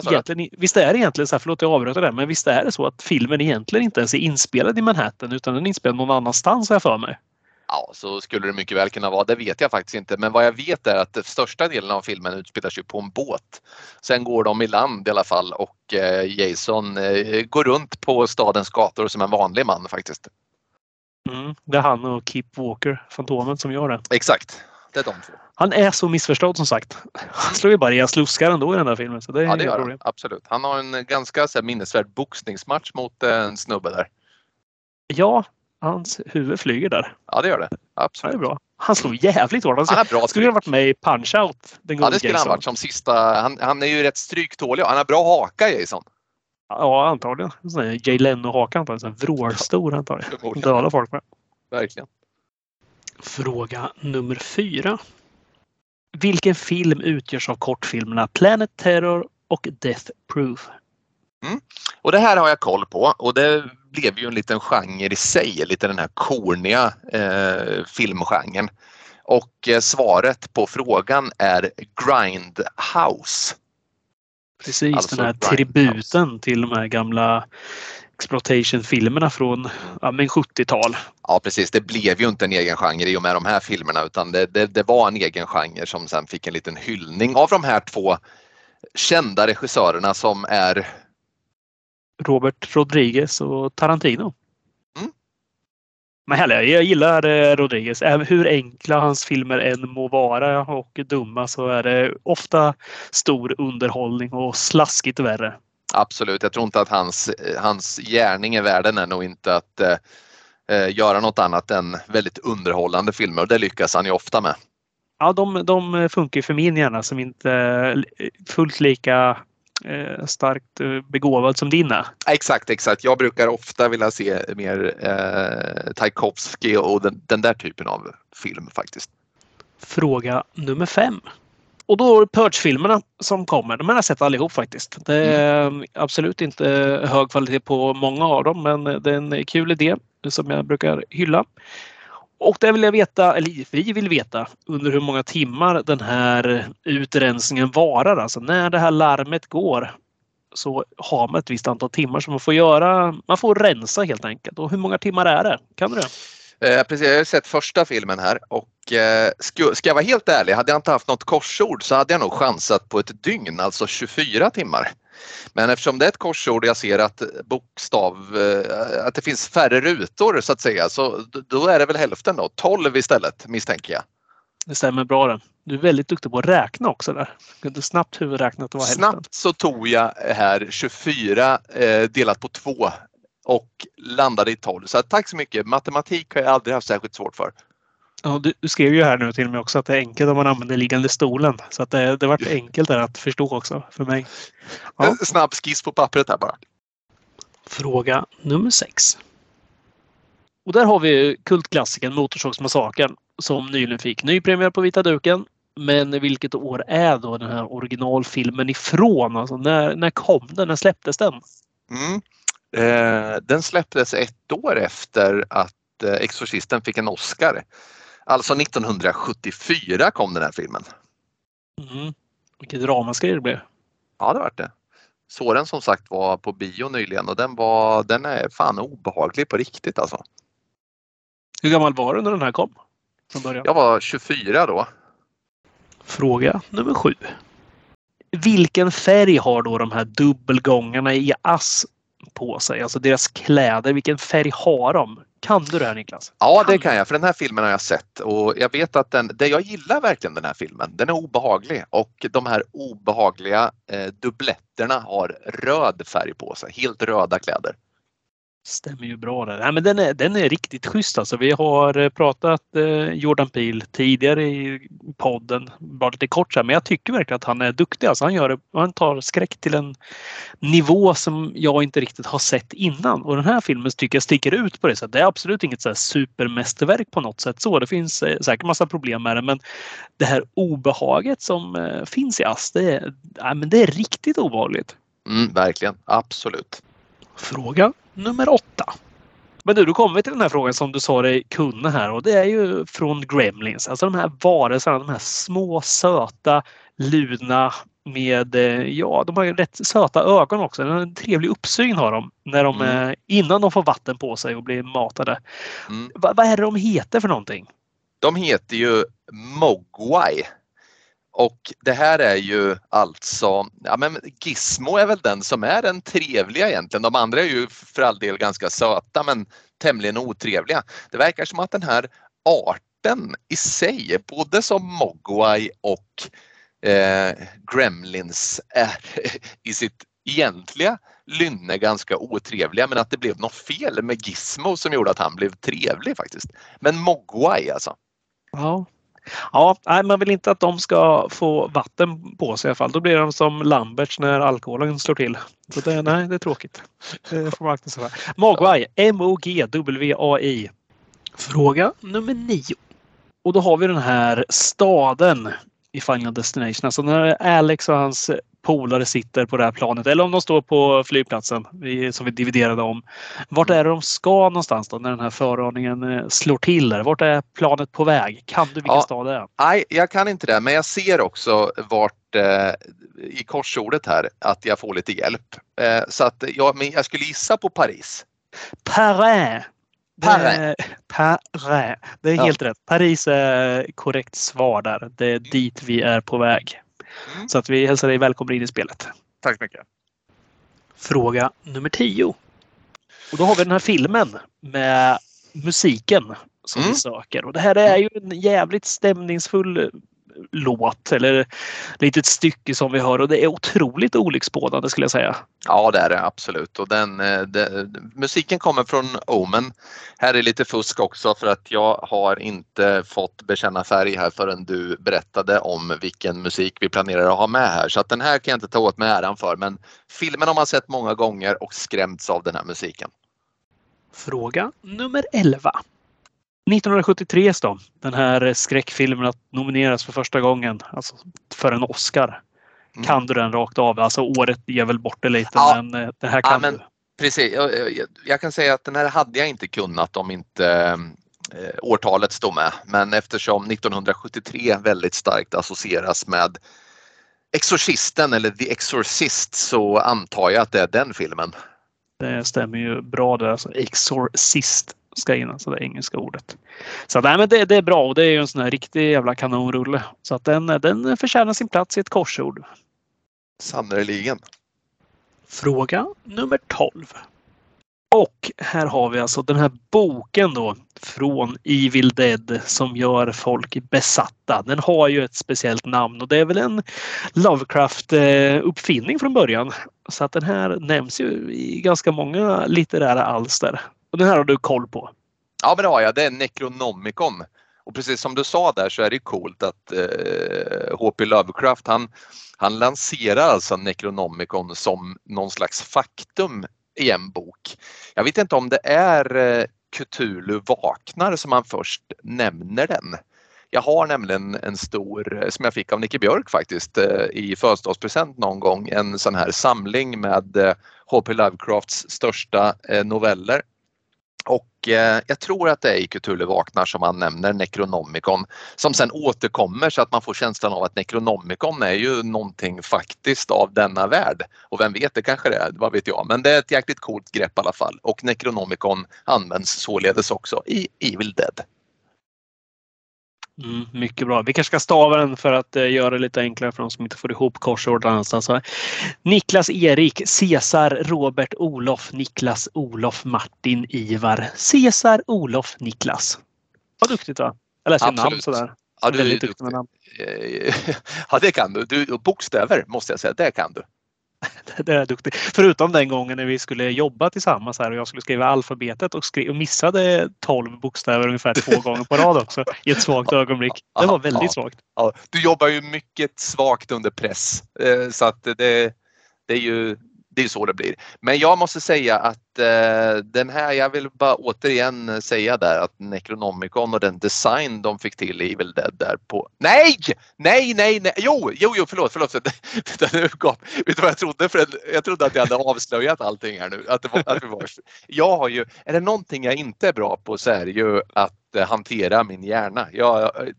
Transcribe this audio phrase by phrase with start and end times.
[0.06, 2.72] Egentligen, visst är det egentligen så här, förlåt jag avbröt det, men visst är det
[2.72, 6.12] så att filmen egentligen inte ens är inspelad i Manhattan utan den är inspelad någon
[6.12, 7.20] annanstans har jag för mig.
[7.68, 9.24] Ja, så skulle det mycket väl kunna vara.
[9.24, 10.18] Det vet jag faktiskt inte.
[10.18, 13.10] Men vad jag vet är att den största delen av filmen utspelar sig på en
[13.10, 13.62] båt.
[14.02, 18.28] Sen går de i land i alla fall och eh, Jason eh, går runt på
[18.28, 20.28] stadens gator som en vanlig man faktiskt.
[21.30, 24.02] Mm, det är han och Kip Walker, Fantomen, som gör det.
[24.10, 24.62] Exakt,
[24.98, 25.34] är de två.
[25.56, 26.98] Han är så missförstådd som sagt.
[27.32, 29.22] Han slår ju bara ihjäl sluskar ändå i den där filmen.
[29.22, 29.98] Så det är Ja, det gör han.
[30.00, 30.44] Absolut.
[30.48, 34.08] Han har en ganska så här, minnesvärd boxningsmatch mot en snubbe där.
[35.08, 35.44] Ja,
[35.82, 37.16] hans huvud flyger där.
[37.32, 37.68] Ja, det gör det.
[37.72, 38.32] Ja, Absolut.
[38.34, 38.60] det är bra.
[38.78, 39.78] Han slår jävligt hårt.
[39.78, 41.78] Han Han bra skulle ha varit med i Punch-Out.
[41.82, 42.50] Den Ja, det skulle han Jason.
[42.50, 43.42] varit som sista.
[43.42, 44.84] Han, han är ju rätt stryktålig.
[44.84, 46.04] Han har bra haka Jason.
[46.70, 47.52] Ja, antagligen.
[48.04, 49.12] Jay Leno-haka antagligen.
[49.12, 50.62] En vrålstor antagligen.
[50.62, 51.22] Dödar folk med.
[51.72, 52.08] Verkligen.
[53.20, 54.98] Fråga nummer fyra.
[56.18, 60.70] Vilken film utgörs av kortfilmerna Planet Terror och Death Proof?
[62.02, 65.16] Och det här har jag koll på och det blev ju en liten genre i
[65.16, 68.70] sig, lite den här korniga eh, filmgenren.
[69.24, 71.72] Och eh, svaret på frågan är
[72.06, 73.56] Grindhouse.
[74.66, 77.46] Precis, Alltså den här tributen till de här gamla
[78.20, 79.70] exploitation-filmerna från
[80.02, 80.96] ja, men 70-tal.
[81.28, 84.04] Ja precis, det blev ju inte en egen genre i och med de här filmerna
[84.04, 87.50] utan det, det, det var en egen genre som sen fick en liten hyllning av
[87.50, 88.18] de här två
[88.96, 90.88] kända regissörerna som är
[92.24, 94.34] Robert Rodriguez och Tarantino.
[95.00, 95.12] Mm.
[96.28, 98.02] Men härliga, jag gillar eh, Rodriguez.
[98.28, 102.74] Hur enkla hans filmer än må vara och dumma så är det ofta
[103.12, 105.54] stor underhållning och slaskigt värre.
[105.94, 109.98] Absolut, jag tror inte att hans, hans gärning i världen är nog inte att eh,
[110.72, 114.56] eh, göra något annat än väldigt underhållande filmer och det lyckas han ju ofta med.
[115.20, 118.06] Ja, de, de funkar för min hjärna som inte är
[118.48, 119.38] fullt lika
[119.86, 122.06] eh, starkt eh, begåvad som dina.
[122.28, 123.04] Exakt, exakt.
[123.04, 128.12] Jag brukar ofta vilja se mer eh, Tchaikovsky och den, den där typen av
[128.44, 129.10] film faktiskt.
[129.80, 131.22] Fråga nummer fem.
[131.88, 133.78] Och då Purge-filmerna som kommer.
[133.78, 135.06] De har jag sett allihop faktiskt.
[135.06, 135.84] Det är Mm.
[135.94, 136.66] absolut inte
[137.10, 139.96] hög kvalitet på många av dem men det är en kul idé
[140.30, 141.44] som jag brukar hylla.
[142.40, 146.66] Och det vill jag veta, eller vi vill veta, under hur många timmar den här
[146.84, 148.18] utrensningen varar.
[148.18, 149.96] Alltså när det här larmet går
[150.54, 153.16] så har man ett visst antal timmar som man får göra.
[153.28, 154.60] Man får rensa helt enkelt.
[154.60, 155.60] Och hur många timmar är det?
[155.76, 156.08] Kan du det?
[156.62, 160.30] Eh, precis, jag har sett första filmen här och eh, ska, ska jag vara helt
[160.30, 163.60] ärlig, hade jag inte haft något korsord så hade jag nog chansat på ett dygn,
[163.60, 164.92] alltså 24 timmar.
[165.54, 169.48] Men eftersom det är ett korsord och jag ser att bokstav, eh, att det finns
[169.48, 173.94] färre rutor så att säga, så då är det väl hälften då, 12 istället misstänker
[173.94, 174.04] jag.
[174.66, 175.40] Det stämmer bra det.
[175.64, 177.34] Du är väldigt duktig på att räkna också där.
[177.62, 179.12] Du snabbt huvudräkna att det var hälften.
[179.12, 182.90] Snabbt så tog jag här 24 eh, delat på 2
[183.48, 184.86] och landade i 12.
[184.86, 185.68] Så tack så mycket.
[185.68, 187.52] Matematik har jag aldrig haft särskilt svårt för.
[188.24, 190.36] Ja, du, du skrev ju här nu till mig också att det är enkelt om
[190.38, 191.58] man använder liggande stolen.
[191.70, 194.26] Så att det, det varit enkelt där att förstå också för mig.
[194.98, 195.06] Ja.
[195.06, 196.56] En snabb skiss på pappret här bara.
[197.68, 199.18] Fråga nummer sex.
[200.66, 205.46] Och där har vi kultklassikern Motorsågsmassakern som nyligen fick ny premiär på vita duken.
[205.76, 209.38] Men vilket år är då den här originalfilmen ifrån?
[209.38, 210.68] Alltså när, när kom den?
[210.68, 211.34] När släpptes den?
[211.92, 212.22] Mm.
[212.72, 217.64] Eh, den släpptes ett år efter att eh, Exorcisten fick en Oscar.
[218.26, 220.84] Alltså 1974 kom den här filmen.
[221.92, 222.14] Mm.
[222.60, 223.60] Vilket ramaskri det blev.
[224.20, 224.72] Ja, det var det.
[225.28, 229.50] Såg den som sagt var på bio nyligen och den, var, den är fan obehaglig
[229.50, 230.24] på riktigt alltså.
[231.62, 232.74] Hur gammal var du när den här kom?
[233.32, 233.64] Från början?
[233.66, 234.88] Jag var 24 då.
[236.04, 237.14] Fråga nummer sju.
[238.32, 241.86] vilken färg har då de här dubbelgångarna i ass
[242.34, 242.82] på sig?
[242.82, 245.20] Alltså deras kläder, vilken färg har de?
[245.40, 246.34] Kan du det här Niklas?
[246.40, 247.08] Ja, det kan jag.
[247.08, 250.02] För den här filmen har jag sett och jag vet att den, det jag gillar
[250.02, 256.08] verkligen den här filmen, den är obehaglig och de här obehagliga eh, dubbletterna har röd
[256.08, 257.76] färg på sig, helt röda kläder.
[258.68, 259.60] Stämmer ju bra där.
[259.60, 261.38] Nej, men den, är, den är riktigt schysst alltså.
[261.38, 266.64] Vi har eh, pratat eh, Jordan Peele tidigare i podden, bara lite kort så här,
[266.64, 268.08] men jag tycker verkligen att han är duktig.
[268.08, 269.96] Alltså, han, gör, han tar skräck till en
[270.60, 273.22] nivå som jag inte riktigt har sett innan.
[273.22, 275.12] Och den här filmen tycker jag sticker ut på det sättet.
[275.12, 277.80] Det är absolut inget så här supermästerverk på något sätt så.
[277.80, 279.60] Det finns eh, säkert massa problem med det, men
[280.18, 284.38] det här obehaget som eh, finns i Ass, det är, ja, men det är riktigt
[284.38, 284.96] obehagligt.
[285.30, 286.82] Mm, verkligen, absolut.
[287.36, 288.94] Fråga nummer åtta.
[289.64, 292.12] Men du, då kommer vi till den här frågan som du sa dig kunna här
[292.12, 293.88] och det är ju från Gremlins.
[293.88, 296.64] Alltså de här varelserna, de här små söta
[296.98, 297.74] ludna
[298.06, 300.84] med, eh, ja, de har ju rätt söta ögon också.
[300.84, 303.16] En trevlig uppsyn har de när de, mm.
[303.28, 305.40] innan de får vatten på sig och blir matade.
[305.90, 306.12] Mm.
[306.16, 307.68] Va, vad är det de heter för någonting?
[308.20, 309.04] De heter ju
[309.60, 310.44] Mogwai
[311.38, 316.02] och det här är ju alltså, ja men Gizmo är väl den som är den
[316.02, 317.02] trevliga egentligen.
[317.02, 319.46] De andra är ju för all del ganska söta men
[319.78, 320.84] tämligen otrevliga.
[321.12, 322.10] Det verkar som att den här
[322.46, 326.30] arten i sig, både som Mogwai och
[326.90, 327.36] eh,
[327.74, 328.98] Gremlins är
[329.64, 334.94] i sitt egentliga lynne ganska otrevliga men att det blev något fel med Gizmo som
[334.94, 336.48] gjorde att han blev trevlig faktiskt.
[336.80, 337.96] Men Mogwai alltså.
[338.52, 338.86] Ja,
[339.54, 342.92] Ja, nej, man vill inte att de ska få vatten på sig i alla fall.
[342.92, 345.38] Då blir de som Lamberts när alkoholen slår till.
[345.74, 346.82] Så det, nej, det är tråkigt.
[347.30, 348.40] Det får man akta sig för.
[348.42, 350.70] Mogwai, M-O-G-W-A-I.
[351.36, 352.76] Fråga nummer nio.
[353.44, 355.50] Och då har vi den här staden
[355.92, 356.86] i Final Destination.
[356.86, 358.32] Alltså när Alex och hans
[358.68, 361.66] polare sitter på det här planet eller om de står på flygplatsen
[362.12, 363.04] som vi dividerade om.
[363.50, 366.90] Vart är det de ska någonstans då när den här föraningen eh, slår till?
[366.90, 367.04] Där?
[367.04, 368.44] Vart är planet på väg?
[368.46, 369.48] Kan du vilken ja, stad det är?
[369.60, 372.72] Nej, jag kan inte det, men jag ser också vart eh,
[373.24, 375.56] i korsordet här att jag får lite hjälp.
[375.82, 378.26] Eh, så att jag, men jag skulle gissa på Paris.
[378.84, 379.64] Paris.
[380.22, 380.76] Paris.
[381.08, 381.98] Paris.
[382.22, 382.44] Det är ja.
[382.44, 382.78] helt rätt.
[382.86, 385.12] Paris är korrekt svar där.
[385.16, 386.82] Det är dit vi är på väg.
[387.36, 387.50] Mm.
[387.50, 389.08] Så att vi hälsar dig välkommen in i spelet.
[389.40, 389.82] Tack så mycket.
[390.96, 392.24] Fråga nummer 10.
[393.32, 395.20] Och då har vi den här filmen med
[395.54, 396.94] musiken som mm.
[396.94, 397.46] vi söker.
[397.46, 399.92] Och det här är ju en jävligt stämningsfull
[400.52, 401.46] låt eller
[402.00, 405.36] litet stycke som vi hör och det är otroligt olycksbådande skulle jag säga.
[405.66, 409.74] Ja det är det absolut och den, eh, det, musiken kommer från Omen.
[410.18, 414.66] Här är lite fusk också för att jag har inte fått bekänna färg här förrän
[414.66, 418.40] du berättade om vilken musik vi planerar att ha med här så att den här
[418.40, 419.78] kan jag inte ta åt mig äran för men
[420.12, 423.10] filmen har man sett många gånger och skrämts av den här musiken.
[424.14, 425.72] Fråga nummer 11.
[426.68, 431.16] 1973 då, den här skräckfilmen att nomineras för första gången alltså
[431.56, 432.42] för en Oscar.
[432.96, 433.06] Mm.
[433.06, 434.00] Kan du den rakt av?
[434.00, 435.82] Alltså året ger väl bort det lite ja.
[435.82, 436.80] men eh, det här kan ja, men, du.
[437.20, 440.98] Precis, jag, jag, jag, kan säga att den här hade jag inte kunnat om inte
[441.54, 442.72] eh, årtalet stod med.
[442.86, 446.58] Men eftersom 1973 väldigt starkt associeras med
[447.56, 451.52] Exorcisten eller The Exorcist så antar jag att det är den filmen.
[452.20, 453.48] Det stämmer ju bra där.
[453.48, 456.58] Alltså Exorcist ska in, alltså det engelska ordet.
[457.08, 459.12] Så nej, men det, det, är bra och det är ju en sån här riktig
[459.12, 460.04] jävla kanonrulle.
[460.22, 462.64] Så att den, den förtjänar sin plats i ett korsord.
[463.60, 464.40] Sannerligen.
[465.48, 467.14] Fråga nummer 12.
[468.16, 473.78] Och här har vi alltså den här boken då från Evil Dead som gör folk
[473.90, 474.62] besatta.
[474.62, 476.84] Den har ju ett speciellt namn och det är väl en
[477.34, 478.14] Lovecraft
[478.64, 479.72] uppfinning från början.
[480.10, 483.82] Så att den här nämns ju i ganska många litterära alster.
[484.12, 485.10] Och den här har du koll på?
[485.64, 486.16] Ja, men det har jag.
[486.16, 487.44] Det är Necronomicon.
[487.84, 491.26] Och precis som du sa där så är det coolt att eh, H.P.
[491.26, 492.10] Lovecraft han,
[492.58, 496.66] han lanserar alltså Necronomicon som någon slags faktum
[497.00, 497.78] i en bok.
[498.16, 503.16] Jag vet inte om det är eh, Cthulhu vaknar som han först nämner den.
[503.70, 507.56] Jag har nämligen en stor, eh, som jag fick av Nicke Björk faktiskt eh, i
[507.56, 510.74] födelsedagspresent någon gång, en sån här samling med eh,
[511.06, 511.34] H.P.
[511.34, 513.62] Lovecrafts största noveller
[514.48, 518.46] och eh, jag tror att det är i Cthulhu vaknar som han nämner Necronomicon
[518.76, 523.52] som sen återkommer så att man får känslan av att Necronomicon är ju någonting faktiskt
[523.52, 524.44] av denna värld.
[524.70, 526.26] Och vem vet, det kanske det är, vad vet jag.
[526.30, 530.64] Men det är ett jäkligt coolt grepp i alla fall och Necronomicon används således också
[530.66, 531.62] i Evil Dead.
[533.64, 534.42] Mm, mycket bra.
[534.42, 537.06] Vi kanske ska stava den för att uh, göra det lite enklare för de som
[537.06, 538.50] inte får ihop korsord någonstans.
[539.22, 546.40] Niklas Erik, Cesar, Robert, Olof, Niklas, Olof, Martin, Ivar, Cesar, Olof, Niklas.
[547.00, 547.56] Vad duktigt va?
[547.84, 548.32] Jag läser Absolut.
[548.32, 548.74] namn sådär.
[549.02, 549.88] Ja, du, Väldigt duktig med namn.
[551.32, 551.86] Ja, det kan du.
[551.86, 552.18] du.
[552.18, 553.82] Bokstäver måste jag säga, det kan du.
[554.78, 555.34] det är duktig.
[555.36, 559.26] Förutom den gången när vi skulle jobba tillsammans här och jag skulle skriva alfabetet och,
[559.26, 563.74] skri- och missade 12 bokstäver ungefär två gånger på rad också i ett svagt ögonblick.
[564.02, 564.80] Det var väldigt svagt.
[564.96, 568.94] Ja, du jobbar ju mycket svagt under press eh, så att det,
[569.48, 569.98] det är ju
[570.38, 570.96] det är så det blir.
[571.22, 576.00] Men jag måste säga att eh, den här, jag vill bara återigen säga där att
[576.00, 579.50] Necronomicon och den design de fick till i Evil Dead där på...
[579.60, 579.98] Nej!
[580.38, 581.14] Nej, nej, nej!
[581.18, 582.36] Jo, jo, jo, förlåt, förlåt.
[582.36, 584.50] Vet du vad jag trodde?
[584.50, 586.86] För jag trodde att jag hade avslöjat allting här nu.
[586.88, 587.66] Att det var, att det var.
[588.08, 591.02] Jag har ju, är det någonting jag inte är bra på så är det ju
[591.14, 592.88] att eh, hantera min hjärna.
[592.92, 593.54] Jag, eh,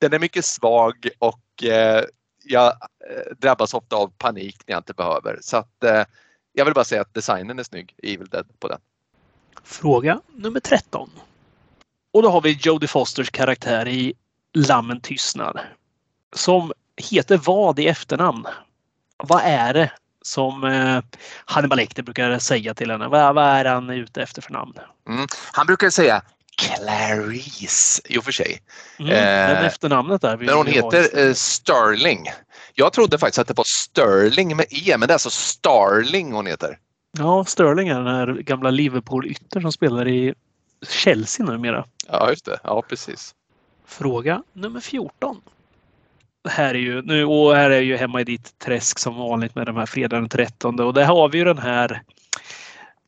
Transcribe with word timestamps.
den 0.00 0.12
är 0.12 0.18
mycket 0.18 0.44
svag 0.44 1.08
och 1.18 1.64
eh, 1.64 2.04
jag 2.44 2.66
eh, 3.10 3.36
drabbas 3.38 3.74
ofta 3.74 3.96
av 3.96 4.12
panik 4.18 4.56
när 4.66 4.72
jag 4.72 4.80
inte 4.80 4.94
behöver. 4.94 5.38
Så 5.40 5.56
att 5.56 5.84
eh, 5.84 6.02
jag 6.56 6.64
vill 6.64 6.74
bara 6.74 6.84
säga 6.84 7.00
att 7.00 7.14
designen 7.14 7.58
är 7.58 7.62
snygg 7.62 7.94
i 8.02 8.14
Evil 8.14 8.28
Dead 8.28 8.46
på 8.58 8.68
den. 8.68 8.78
Fråga 9.62 10.20
nummer 10.34 10.60
13. 10.60 11.10
Och 12.12 12.22
då 12.22 12.30
har 12.30 12.40
vi 12.40 12.58
Jodie 12.60 12.88
Fosters 12.88 13.30
karaktär 13.30 13.88
i 13.88 14.14
Lammen 14.54 15.00
tystnar. 15.00 15.72
Som 16.32 16.72
heter 16.96 17.36
vad 17.36 17.78
i 17.78 17.86
efternamn? 17.86 18.46
Vad 19.16 19.42
är 19.44 19.74
det 19.74 19.92
som 20.22 20.64
eh, 20.64 21.02
Hannibal 21.44 21.78
Lecter 21.78 22.02
brukar 22.02 22.38
säga 22.38 22.74
till 22.74 22.90
henne? 22.90 23.08
Vad, 23.08 23.34
vad 23.34 23.44
är 23.44 23.64
han 23.64 23.90
ute 23.90 24.22
efter 24.22 24.42
för 24.42 24.52
namn? 24.52 24.74
Mm. 25.08 25.26
Han 25.52 25.66
brukar 25.66 25.90
säga 25.90 26.22
Clarice 26.56 28.00
i 28.04 28.18
och 28.18 28.24
för 28.24 28.32
sig. 28.32 28.60
Mm, 28.98 29.10
men 29.10 29.56
eh, 29.56 29.66
efternamnet 29.66 30.22
där. 30.22 30.36
Men 30.36 30.54
hon 30.54 30.66
heter 30.66 31.18
eh, 31.18 31.32
Sterling. 31.32 32.26
Jag 32.74 32.92
trodde 32.92 33.18
faktiskt 33.18 33.38
att 33.38 33.48
det 33.48 33.56
var 33.56 33.64
Sterling 33.64 34.56
med 34.56 34.66
E, 34.70 34.96
men 34.98 35.00
det 35.00 35.12
är 35.12 35.14
alltså 35.14 35.30
Starling 35.30 36.32
hon 36.32 36.46
heter. 36.46 36.78
Ja, 37.18 37.44
Sterling 37.44 37.88
är 37.88 37.94
den 37.94 38.14
här 38.14 38.26
gamla 38.26 38.70
Liverpool-ytter 38.70 39.60
som 39.60 39.72
spelar 39.72 40.08
i 40.08 40.34
Chelsea 40.88 41.46
numera. 41.46 41.84
Ja, 42.08 42.30
just 42.30 42.44
det. 42.44 42.58
Ja, 42.64 42.82
precis. 42.88 43.34
Fråga 43.86 44.42
nummer 44.52 44.80
14. 44.80 45.40
Det 46.44 46.50
här 46.50 46.74
är 46.74 46.78
ju, 46.78 47.02
nu, 47.02 47.24
och 47.24 47.56
här 47.56 47.70
är 47.70 47.80
ju 47.80 47.96
hemma 47.96 48.20
i 48.20 48.24
ditt 48.24 48.58
träsk 48.58 48.98
som 48.98 49.16
vanligt 49.16 49.54
med 49.54 49.66
de 49.66 49.76
här 49.76 49.86
fredagen 49.86 50.22
den 50.22 50.28
13 50.28 50.80
och 50.80 50.94
där 50.94 51.04
har 51.04 51.28
vi 51.28 51.38
ju 51.38 51.44
den 51.44 51.58
här 51.58 52.02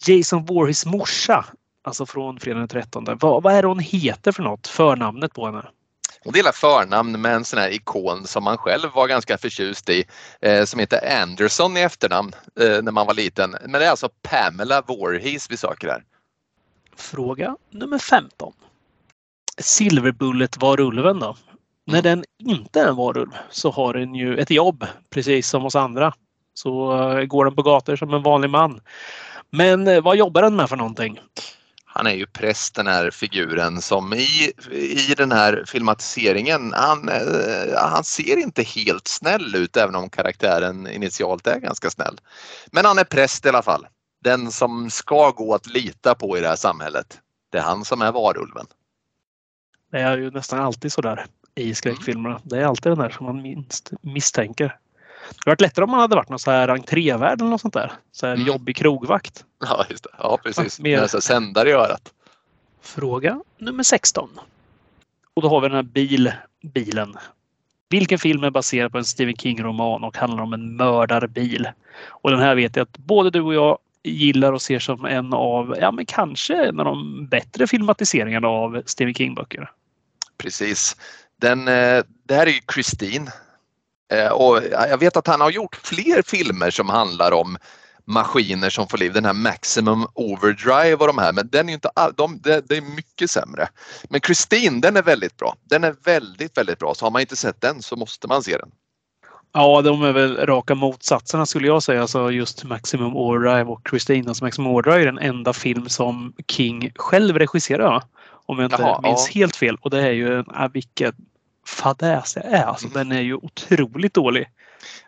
Jason 0.07 0.45
Voorhees 0.45 0.87
morsa 0.87 1.45
Alltså 1.87 2.07
från 2.07 2.41
fredagen 2.41 2.61
den 2.61 2.69
13. 2.69 3.05
Vad, 3.21 3.43
vad 3.43 3.55
är 3.55 3.63
det 3.63 3.69
hon 3.69 3.79
heter 3.79 4.33
för 4.33 4.43
något? 4.43 4.67
Förnamnet 4.67 5.35
på 5.35 5.47
henne? 5.47 5.67
Hon 6.25 6.33
delar 6.33 6.53
förnamn 6.53 7.21
med 7.21 7.35
en 7.35 7.45
sån 7.45 7.59
här 7.59 7.71
ikon 7.71 8.27
som 8.27 8.45
man 8.45 8.59
själv 8.59 8.91
var 8.95 9.09
ganska 9.09 9.39
förtjust 9.39 9.89
i 9.89 10.05
eh, 10.41 10.65
som 10.65 10.81
heter 10.81 11.23
Anderson 11.23 11.77
i 11.77 11.81
efternamn 11.81 12.33
eh, 12.61 12.83
när 12.83 12.93
man 12.93 13.07
var 13.07 13.15
liten. 13.15 13.51
Men 13.51 13.73
det 13.73 13.87
är 13.87 13.91
alltså 13.91 14.09
Pamela 14.23 14.83
Voorhees 14.87 15.51
vi 15.51 15.57
söker 15.57 15.89
här. 15.89 16.05
Fråga 16.97 17.57
nummer 17.71 17.99
15. 17.99 18.53
Silverbullet-varulven 19.59 21.21
då? 21.21 21.27
Mm. 21.27 21.37
När 21.85 22.03
den 22.03 22.25
inte 22.39 22.81
är 22.81 22.89
en 22.89 22.97
varulv 22.97 23.31
så 23.51 23.71
har 23.71 23.95
den 23.95 24.15
ju 24.15 24.39
ett 24.39 24.51
jobb 24.51 24.87
precis 25.11 25.49
som 25.49 25.65
oss 25.65 25.77
andra. 25.77 26.15
Så 26.55 26.93
uh, 26.93 27.25
går 27.25 27.45
den 27.45 27.55
på 27.55 27.63
gator 27.63 27.97
som 27.97 28.15
en 28.15 28.23
vanlig 28.23 28.51
man. 28.51 28.81
Men 29.51 29.89
uh, 29.89 30.03
vad 30.03 30.17
jobbar 30.17 30.43
den 30.43 30.57
med 30.57 30.69
för 30.69 30.77
någonting? 30.77 31.21
Han 31.97 32.07
är 32.07 32.15
ju 32.15 32.27
präst 32.27 32.75
den 32.75 32.87
här 32.87 33.11
figuren 33.11 33.83
som 33.83 34.13
i, 34.13 34.53
i 34.71 35.15
den 35.17 35.33
här 35.33 35.65
filmatiseringen, 35.67 36.73
han, 36.73 37.09
eh, 37.09 37.77
han 37.77 38.05
ser 38.05 38.37
inte 38.37 38.63
helt 38.63 39.09
snäll 39.09 39.55
ut 39.55 39.77
även 39.77 39.95
om 39.95 40.11
karaktären 40.11 40.87
initialt 40.87 41.47
är 41.47 41.59
ganska 41.59 41.91
snäll. 41.91 42.21
Men 42.73 42.85
han 42.85 42.99
är 42.99 43.05
präst 43.05 43.47
i 43.47 43.49
alla 43.49 43.63
fall. 43.63 43.87
Den 44.25 44.53
som 44.53 44.91
ska 44.91 45.31
gå 45.31 45.55
att 45.55 45.67
lita 45.67 46.15
på 46.15 46.39
i 46.39 46.41
det 46.41 46.49
här 46.49 46.57
samhället. 46.57 47.21
Det 47.53 47.59
är 47.59 47.63
han 47.63 47.85
som 47.85 48.03
är 48.03 48.13
varulven. 48.13 48.67
Det 49.93 49.99
är 49.99 50.19
ju 50.19 50.31
nästan 50.31 50.61
alltid 50.61 50.93
så 50.93 51.01
där 51.01 51.27
i 51.55 51.75
skräckfilmerna. 51.75 52.37
Mm. 52.37 52.49
Det 52.49 52.59
är 52.59 52.65
alltid 52.65 52.93
den 52.93 52.99
där 52.99 53.11
som 53.11 53.27
man 53.27 53.43
minst 53.43 53.93
misstänker. 54.01 54.79
Det 55.29 55.39
hade 55.39 55.51
varit 55.51 55.61
lättare 55.61 55.85
om 55.85 55.91
man 55.91 56.01
hade 56.01 56.17
varit 56.17 56.29
någon 56.29 56.39
så 56.39 56.51
här 56.51 56.69
entrévärd 56.69 57.41
eller 57.41 57.51
något 57.51 57.61
sånt 57.61 57.75
där. 57.75 57.93
Så 58.13 58.27
här 58.27 58.35
mm. 58.35 58.47
jobbig 58.47 58.77
krogvakt. 58.77 59.45
Ja, 59.61 59.85
just 59.91 60.05
det. 60.05 60.11
Ja, 60.19 60.39
precis. 60.43 60.81
Med, 60.81 61.11
så 61.11 61.21
sändare 61.21 61.69
i 61.69 61.73
örat. 61.73 62.13
Fråga 62.83 63.41
nummer 63.59 63.83
16. 63.83 64.31
Och 65.35 65.43
då 65.43 65.49
har 65.49 65.61
vi 65.61 65.69
den 65.69 65.77
här 65.77 65.83
bil, 65.83 66.33
bilen. 66.63 67.17
Vilken 67.89 68.19
film 68.19 68.45
är 68.45 68.51
baserad 68.51 68.93
på 68.93 68.99
en 68.99 69.05
Stephen 69.05 69.37
King-roman 69.37 70.05
och 70.05 70.17
handlar 70.17 70.43
om 70.43 70.53
en 70.53 70.77
mördarbil? 70.77 71.69
Och 72.09 72.31
den 72.31 72.41
här 72.41 72.55
vet 72.55 72.77
jag 72.77 72.83
att 72.83 72.99
både 72.99 73.31
du 73.31 73.41
och 73.41 73.55
jag 73.55 73.79
gillar 74.03 74.53
och 74.53 74.63
ser 74.63 74.79
som 74.79 75.05
en 75.05 75.33
av, 75.33 75.77
ja 75.81 75.93
men 75.93 76.07
kanske 76.07 76.55
en 76.55 76.81
av 76.81 76.85
de 76.85 77.27
bättre 77.27 77.67
filmatiseringarna 77.67 78.49
av 78.49 78.83
Stephen 78.87 79.15
King-böcker. 79.15 79.71
Precis. 80.39 80.97
Den, 81.41 81.69
eh, 81.69 82.05
det 82.25 82.35
här 82.35 82.47
är 82.47 82.51
ju 82.51 82.61
Christine 82.75 83.31
och 84.33 84.61
jag 84.73 84.99
vet 84.99 85.17
att 85.17 85.27
han 85.27 85.41
har 85.41 85.51
gjort 85.51 85.77
fler 85.77 86.23
filmer 86.23 86.71
som 86.71 86.89
handlar 86.89 87.33
om 87.33 87.59
maskiner 88.07 88.71
som 88.71 88.89
får 88.89 88.99
liv. 88.99 89.13
Den 89.13 89.25
här 89.25 89.33
Maximum 89.33 90.07
Overdrive 90.15 90.95
och 90.95 91.07
de 91.07 91.19
här, 91.19 91.33
men 91.33 91.49
den 91.49 91.69
är 91.69 91.73
inte 91.73 91.89
all, 91.89 92.13
de, 92.17 92.41
det, 92.43 92.69
det, 92.69 92.77
är 92.77 92.97
mycket 92.97 93.31
sämre. 93.31 93.69
Men 94.11 94.21
Christine, 94.21 94.81
den 94.81 94.97
är 94.97 95.03
väldigt 95.03 95.37
bra. 95.37 95.55
Den 95.65 95.85
är 95.85 95.95
väldigt, 96.05 96.59
väldigt 96.59 96.79
bra. 96.79 96.95
Så 96.95 97.07
har 97.07 97.11
man 97.11 97.21
inte 97.21 97.37
sett 97.37 97.61
den 97.61 97.83
så 97.83 97.97
måste 97.97 98.29
man 98.29 98.43
se 98.43 98.57
den. 98.57 98.71
Ja, 99.53 99.83
de 99.83 100.03
är 100.03 100.13
väl 100.13 100.37
raka 100.37 100.75
motsatserna 100.75 101.47
skulle 101.47 101.67
jag 101.67 101.83
säga. 101.83 102.01
Alltså 102.01 102.31
just 102.31 102.65
Maximum 102.65 103.17
Overdrive 103.17 103.65
och 103.65 103.81
Christine. 103.91 104.29
Alltså 104.29 104.45
Maximum 104.45 104.71
Overdrive 104.71 105.03
är 105.03 105.07
den 105.07 105.19
enda 105.19 105.53
film 105.53 105.89
som 105.89 106.35
King 106.49 106.93
själv 106.97 107.39
regisserar. 107.39 108.03
Om 108.47 108.59
jag 108.59 108.67
inte 108.67 108.83
Jaha, 108.83 109.01
minns 109.03 109.31
ja. 109.35 109.41
helt 109.41 109.57
fel. 109.57 109.79
Och 109.81 109.91
det 109.91 110.01
är 110.01 110.13
ju, 110.13 110.39
äh, 110.39 110.69
vilket 110.73 111.15
fadäs 111.67 112.35
det 112.35 112.41
är. 112.41 112.65
Alltså, 112.65 112.87
mm. 112.87 112.99
Den 112.99 113.19
är 113.19 113.23
ju 113.23 113.35
otroligt 113.35 114.15
dålig. 114.15 114.49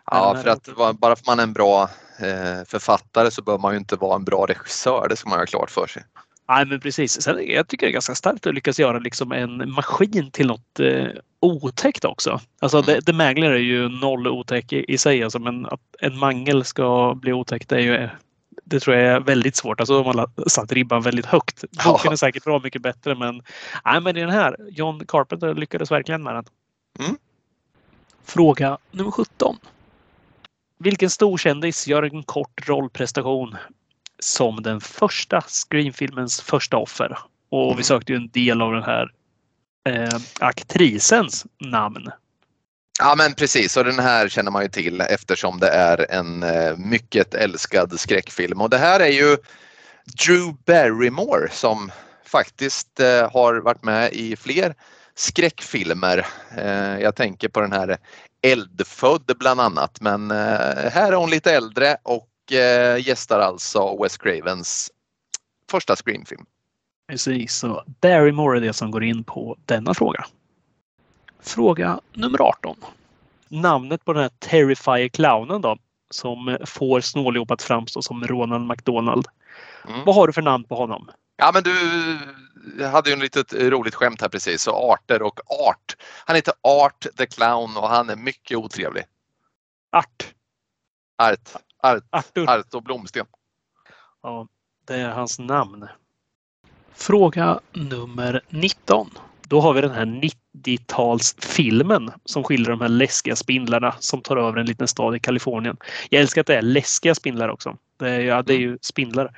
Ja, 0.05 0.37
för 0.43 0.49
att 0.49 0.75
bara 0.75 0.93
för 0.99 1.11
att 1.11 1.27
man 1.27 1.39
är 1.39 1.43
en 1.43 1.53
bra 1.53 1.83
eh, 2.19 2.65
författare 2.67 3.31
så 3.31 3.41
bör 3.41 3.57
man 3.57 3.73
ju 3.73 3.77
inte 3.77 3.95
vara 3.95 4.15
en 4.15 4.23
bra 4.23 4.45
regissör. 4.45 5.07
Det 5.09 5.15
ska 5.15 5.29
man 5.29 5.39
ha 5.39 5.45
klart 5.45 5.71
för 5.71 5.87
sig. 5.87 6.03
Nej, 6.49 6.65
men 6.65 6.79
precis. 6.79 7.21
Sen, 7.21 7.47
jag 7.47 7.67
tycker 7.67 7.85
det 7.85 7.91
är 7.91 7.93
ganska 7.93 8.15
starkt 8.15 8.47
att 8.47 8.53
lyckas 8.53 8.79
göra 8.79 8.99
liksom 8.99 9.31
en 9.31 9.71
maskin 9.71 10.31
till 10.31 10.47
något 10.47 10.79
eh, 10.79 11.07
otäckt 11.39 12.05
också. 12.05 12.39
Alltså 12.59 12.83
mm. 12.87 13.01
The 13.01 13.13
Mangler 13.13 13.51
är 13.51 13.57
ju 13.57 13.89
noll 13.89 14.27
otäck 14.27 14.73
i, 14.73 14.85
i 14.87 14.97
sig. 14.97 15.23
Alltså, 15.23 15.39
men 15.39 15.65
att 15.65 15.81
en 15.99 16.17
mangel 16.17 16.65
ska 16.65 17.15
bli 17.21 17.33
otäckt 17.33 17.71
är 17.71 17.79
ju 17.79 18.09
det 18.63 18.79
tror 18.79 18.95
jag 18.95 19.05
är 19.05 19.19
väldigt 19.19 19.55
svårt. 19.55 19.79
Alltså 19.79 20.03
de 20.03 20.05
har 20.17 20.49
satt 20.49 20.71
ribban 20.71 21.01
väldigt 21.01 21.25
högt. 21.25 21.61
Boken 21.61 22.01
ja. 22.03 22.11
är 22.11 22.15
säkert 22.15 22.43
bra 22.43 22.59
mycket 22.59 22.81
bättre 22.81 23.15
men, 23.15 23.41
nej, 23.85 24.01
men 24.01 24.17
i 24.17 24.21
den 24.21 24.29
här, 24.29 24.57
John 24.69 25.05
Carpenter 25.07 25.53
lyckades 25.53 25.91
verkligen 25.91 26.23
med 26.23 26.35
den. 26.35 26.45
Mm. 26.99 27.17
Fråga 28.23 28.77
nummer 28.91 29.11
17. 29.11 29.57
Vilken 30.77 31.09
storkändis 31.09 31.87
gör 31.87 32.03
en 32.03 32.23
kort 32.23 32.67
rollprestation 32.67 33.57
som 34.19 34.63
den 34.63 34.81
första 34.81 35.41
Scream-filmens 35.41 36.41
första 36.41 36.77
offer? 36.77 37.17
Och 37.49 37.67
vi 37.67 37.71
mm. 37.71 37.83
sökte 37.83 38.11
ju 38.11 38.15
en 38.15 38.29
del 38.29 38.61
av 38.61 38.73
den 38.73 38.83
här 38.83 39.11
eh, 39.89 40.19
aktrisens 40.39 41.45
namn. 41.57 42.11
Ja 43.01 43.15
men 43.17 43.33
precis 43.33 43.77
och 43.77 43.83
den 43.83 43.99
här 43.99 44.27
känner 44.27 44.51
man 44.51 44.63
ju 44.63 44.69
till 44.69 45.01
eftersom 45.01 45.59
det 45.59 45.67
är 45.69 46.11
en 46.11 46.43
eh, 46.43 46.77
mycket 46.77 47.33
älskad 47.33 47.99
skräckfilm 47.99 48.61
och 48.61 48.69
det 48.69 48.77
här 48.77 48.99
är 48.99 49.11
ju 49.11 49.37
Drew 50.25 50.53
Barrymore 50.65 51.49
som 51.51 51.91
faktiskt 52.25 52.99
eh, 52.99 53.31
har 53.31 53.55
varit 53.55 53.83
med 53.83 54.13
i 54.13 54.35
fler 54.35 54.75
skräckfilmer. 55.15 56.27
Eh, 56.57 56.99
jag 56.99 57.15
tänker 57.15 57.49
på 57.49 57.61
den 57.61 57.71
här 57.71 57.97
Eldfödd 58.41 59.31
bland 59.39 59.61
annat 59.61 60.01
men 60.01 60.31
här 60.31 61.11
är 61.11 61.15
hon 61.15 61.29
lite 61.29 61.51
äldre 61.51 61.97
och 62.03 62.29
gästar 62.99 63.39
alltså 63.39 64.03
Wes 64.03 64.17
Cravens 64.17 64.91
första 65.71 65.95
screenfilm. 65.95 66.45
Precis, 67.09 67.55
så 67.55 67.83
Barrymore 68.01 68.57
är 68.57 68.61
det 68.61 68.73
som 68.73 68.91
går 68.91 69.03
in 69.03 69.23
på 69.23 69.57
denna 69.65 69.93
fråga. 69.93 70.25
Fråga 71.39 71.99
nummer 72.13 72.41
18. 72.41 72.75
Namnet 73.47 74.05
på 74.05 74.13
den 74.13 74.21
här 74.21 74.31
Terrifier-clownen 74.39 75.61
då 75.61 75.77
som 76.09 76.57
får 76.65 77.01
Snåljåp 77.01 77.51
att 77.51 77.61
framstå 77.61 78.01
som 78.01 78.27
Ronald 78.27 78.67
McDonald. 78.67 79.27
Mm. 79.87 80.05
Vad 80.05 80.15
har 80.15 80.27
du 80.27 80.33
för 80.33 80.41
namn 80.41 80.63
på 80.63 80.75
honom? 80.75 81.09
Ja 81.37 81.51
men 81.53 81.63
du 81.63 82.85
hade 82.85 83.09
ju 83.09 83.13
en 83.13 83.19
litet 83.19 83.53
roligt 83.53 83.95
skämt 83.95 84.21
här 84.21 84.29
precis. 84.29 84.61
Så 84.61 84.71
arter 84.93 85.21
och 85.21 85.39
art. 85.67 85.95
Han 86.25 86.35
heter 86.35 86.53
Art 86.61 87.05
the 87.17 87.25
Clown 87.25 87.77
och 87.77 87.89
han 87.89 88.09
är 88.09 88.15
mycket 88.15 88.57
otrevlig. 88.57 89.03
Art. 89.91 90.33
Art. 91.17 91.49
Art. 91.83 92.03
Artur. 92.09 92.49
Art 92.49 92.73
och 92.73 92.83
Blomsten. 92.83 93.25
Ja, 94.23 94.47
det 94.87 94.95
är 94.95 95.09
hans 95.09 95.39
namn. 95.39 95.87
Fråga 96.93 97.59
nummer 97.73 98.41
19. 98.49 99.09
Då 99.41 99.61
har 99.61 99.73
vi 99.73 99.81
den 99.81 99.91
här 99.91 100.05
90-talsfilmen 100.57 102.11
som 102.25 102.43
skildrar 102.43 102.71
de 102.71 102.81
här 102.81 102.89
läskiga 102.89 103.35
spindlarna 103.35 103.95
som 103.99 104.21
tar 104.21 104.37
över 104.37 104.59
en 104.59 104.65
liten 104.65 104.87
stad 104.87 105.15
i 105.15 105.19
Kalifornien. 105.19 105.77
Jag 106.09 106.21
älskar 106.21 106.41
att 106.41 106.47
det 106.47 106.55
är 106.55 106.61
läskiga 106.61 107.15
spindlar 107.15 107.49
också. 107.49 107.77
Det 107.99 108.09
är, 108.09 108.19
ja, 108.19 108.41
det 108.41 108.53
är 108.53 108.59
ju 108.59 108.77
spindlar. 108.81 109.37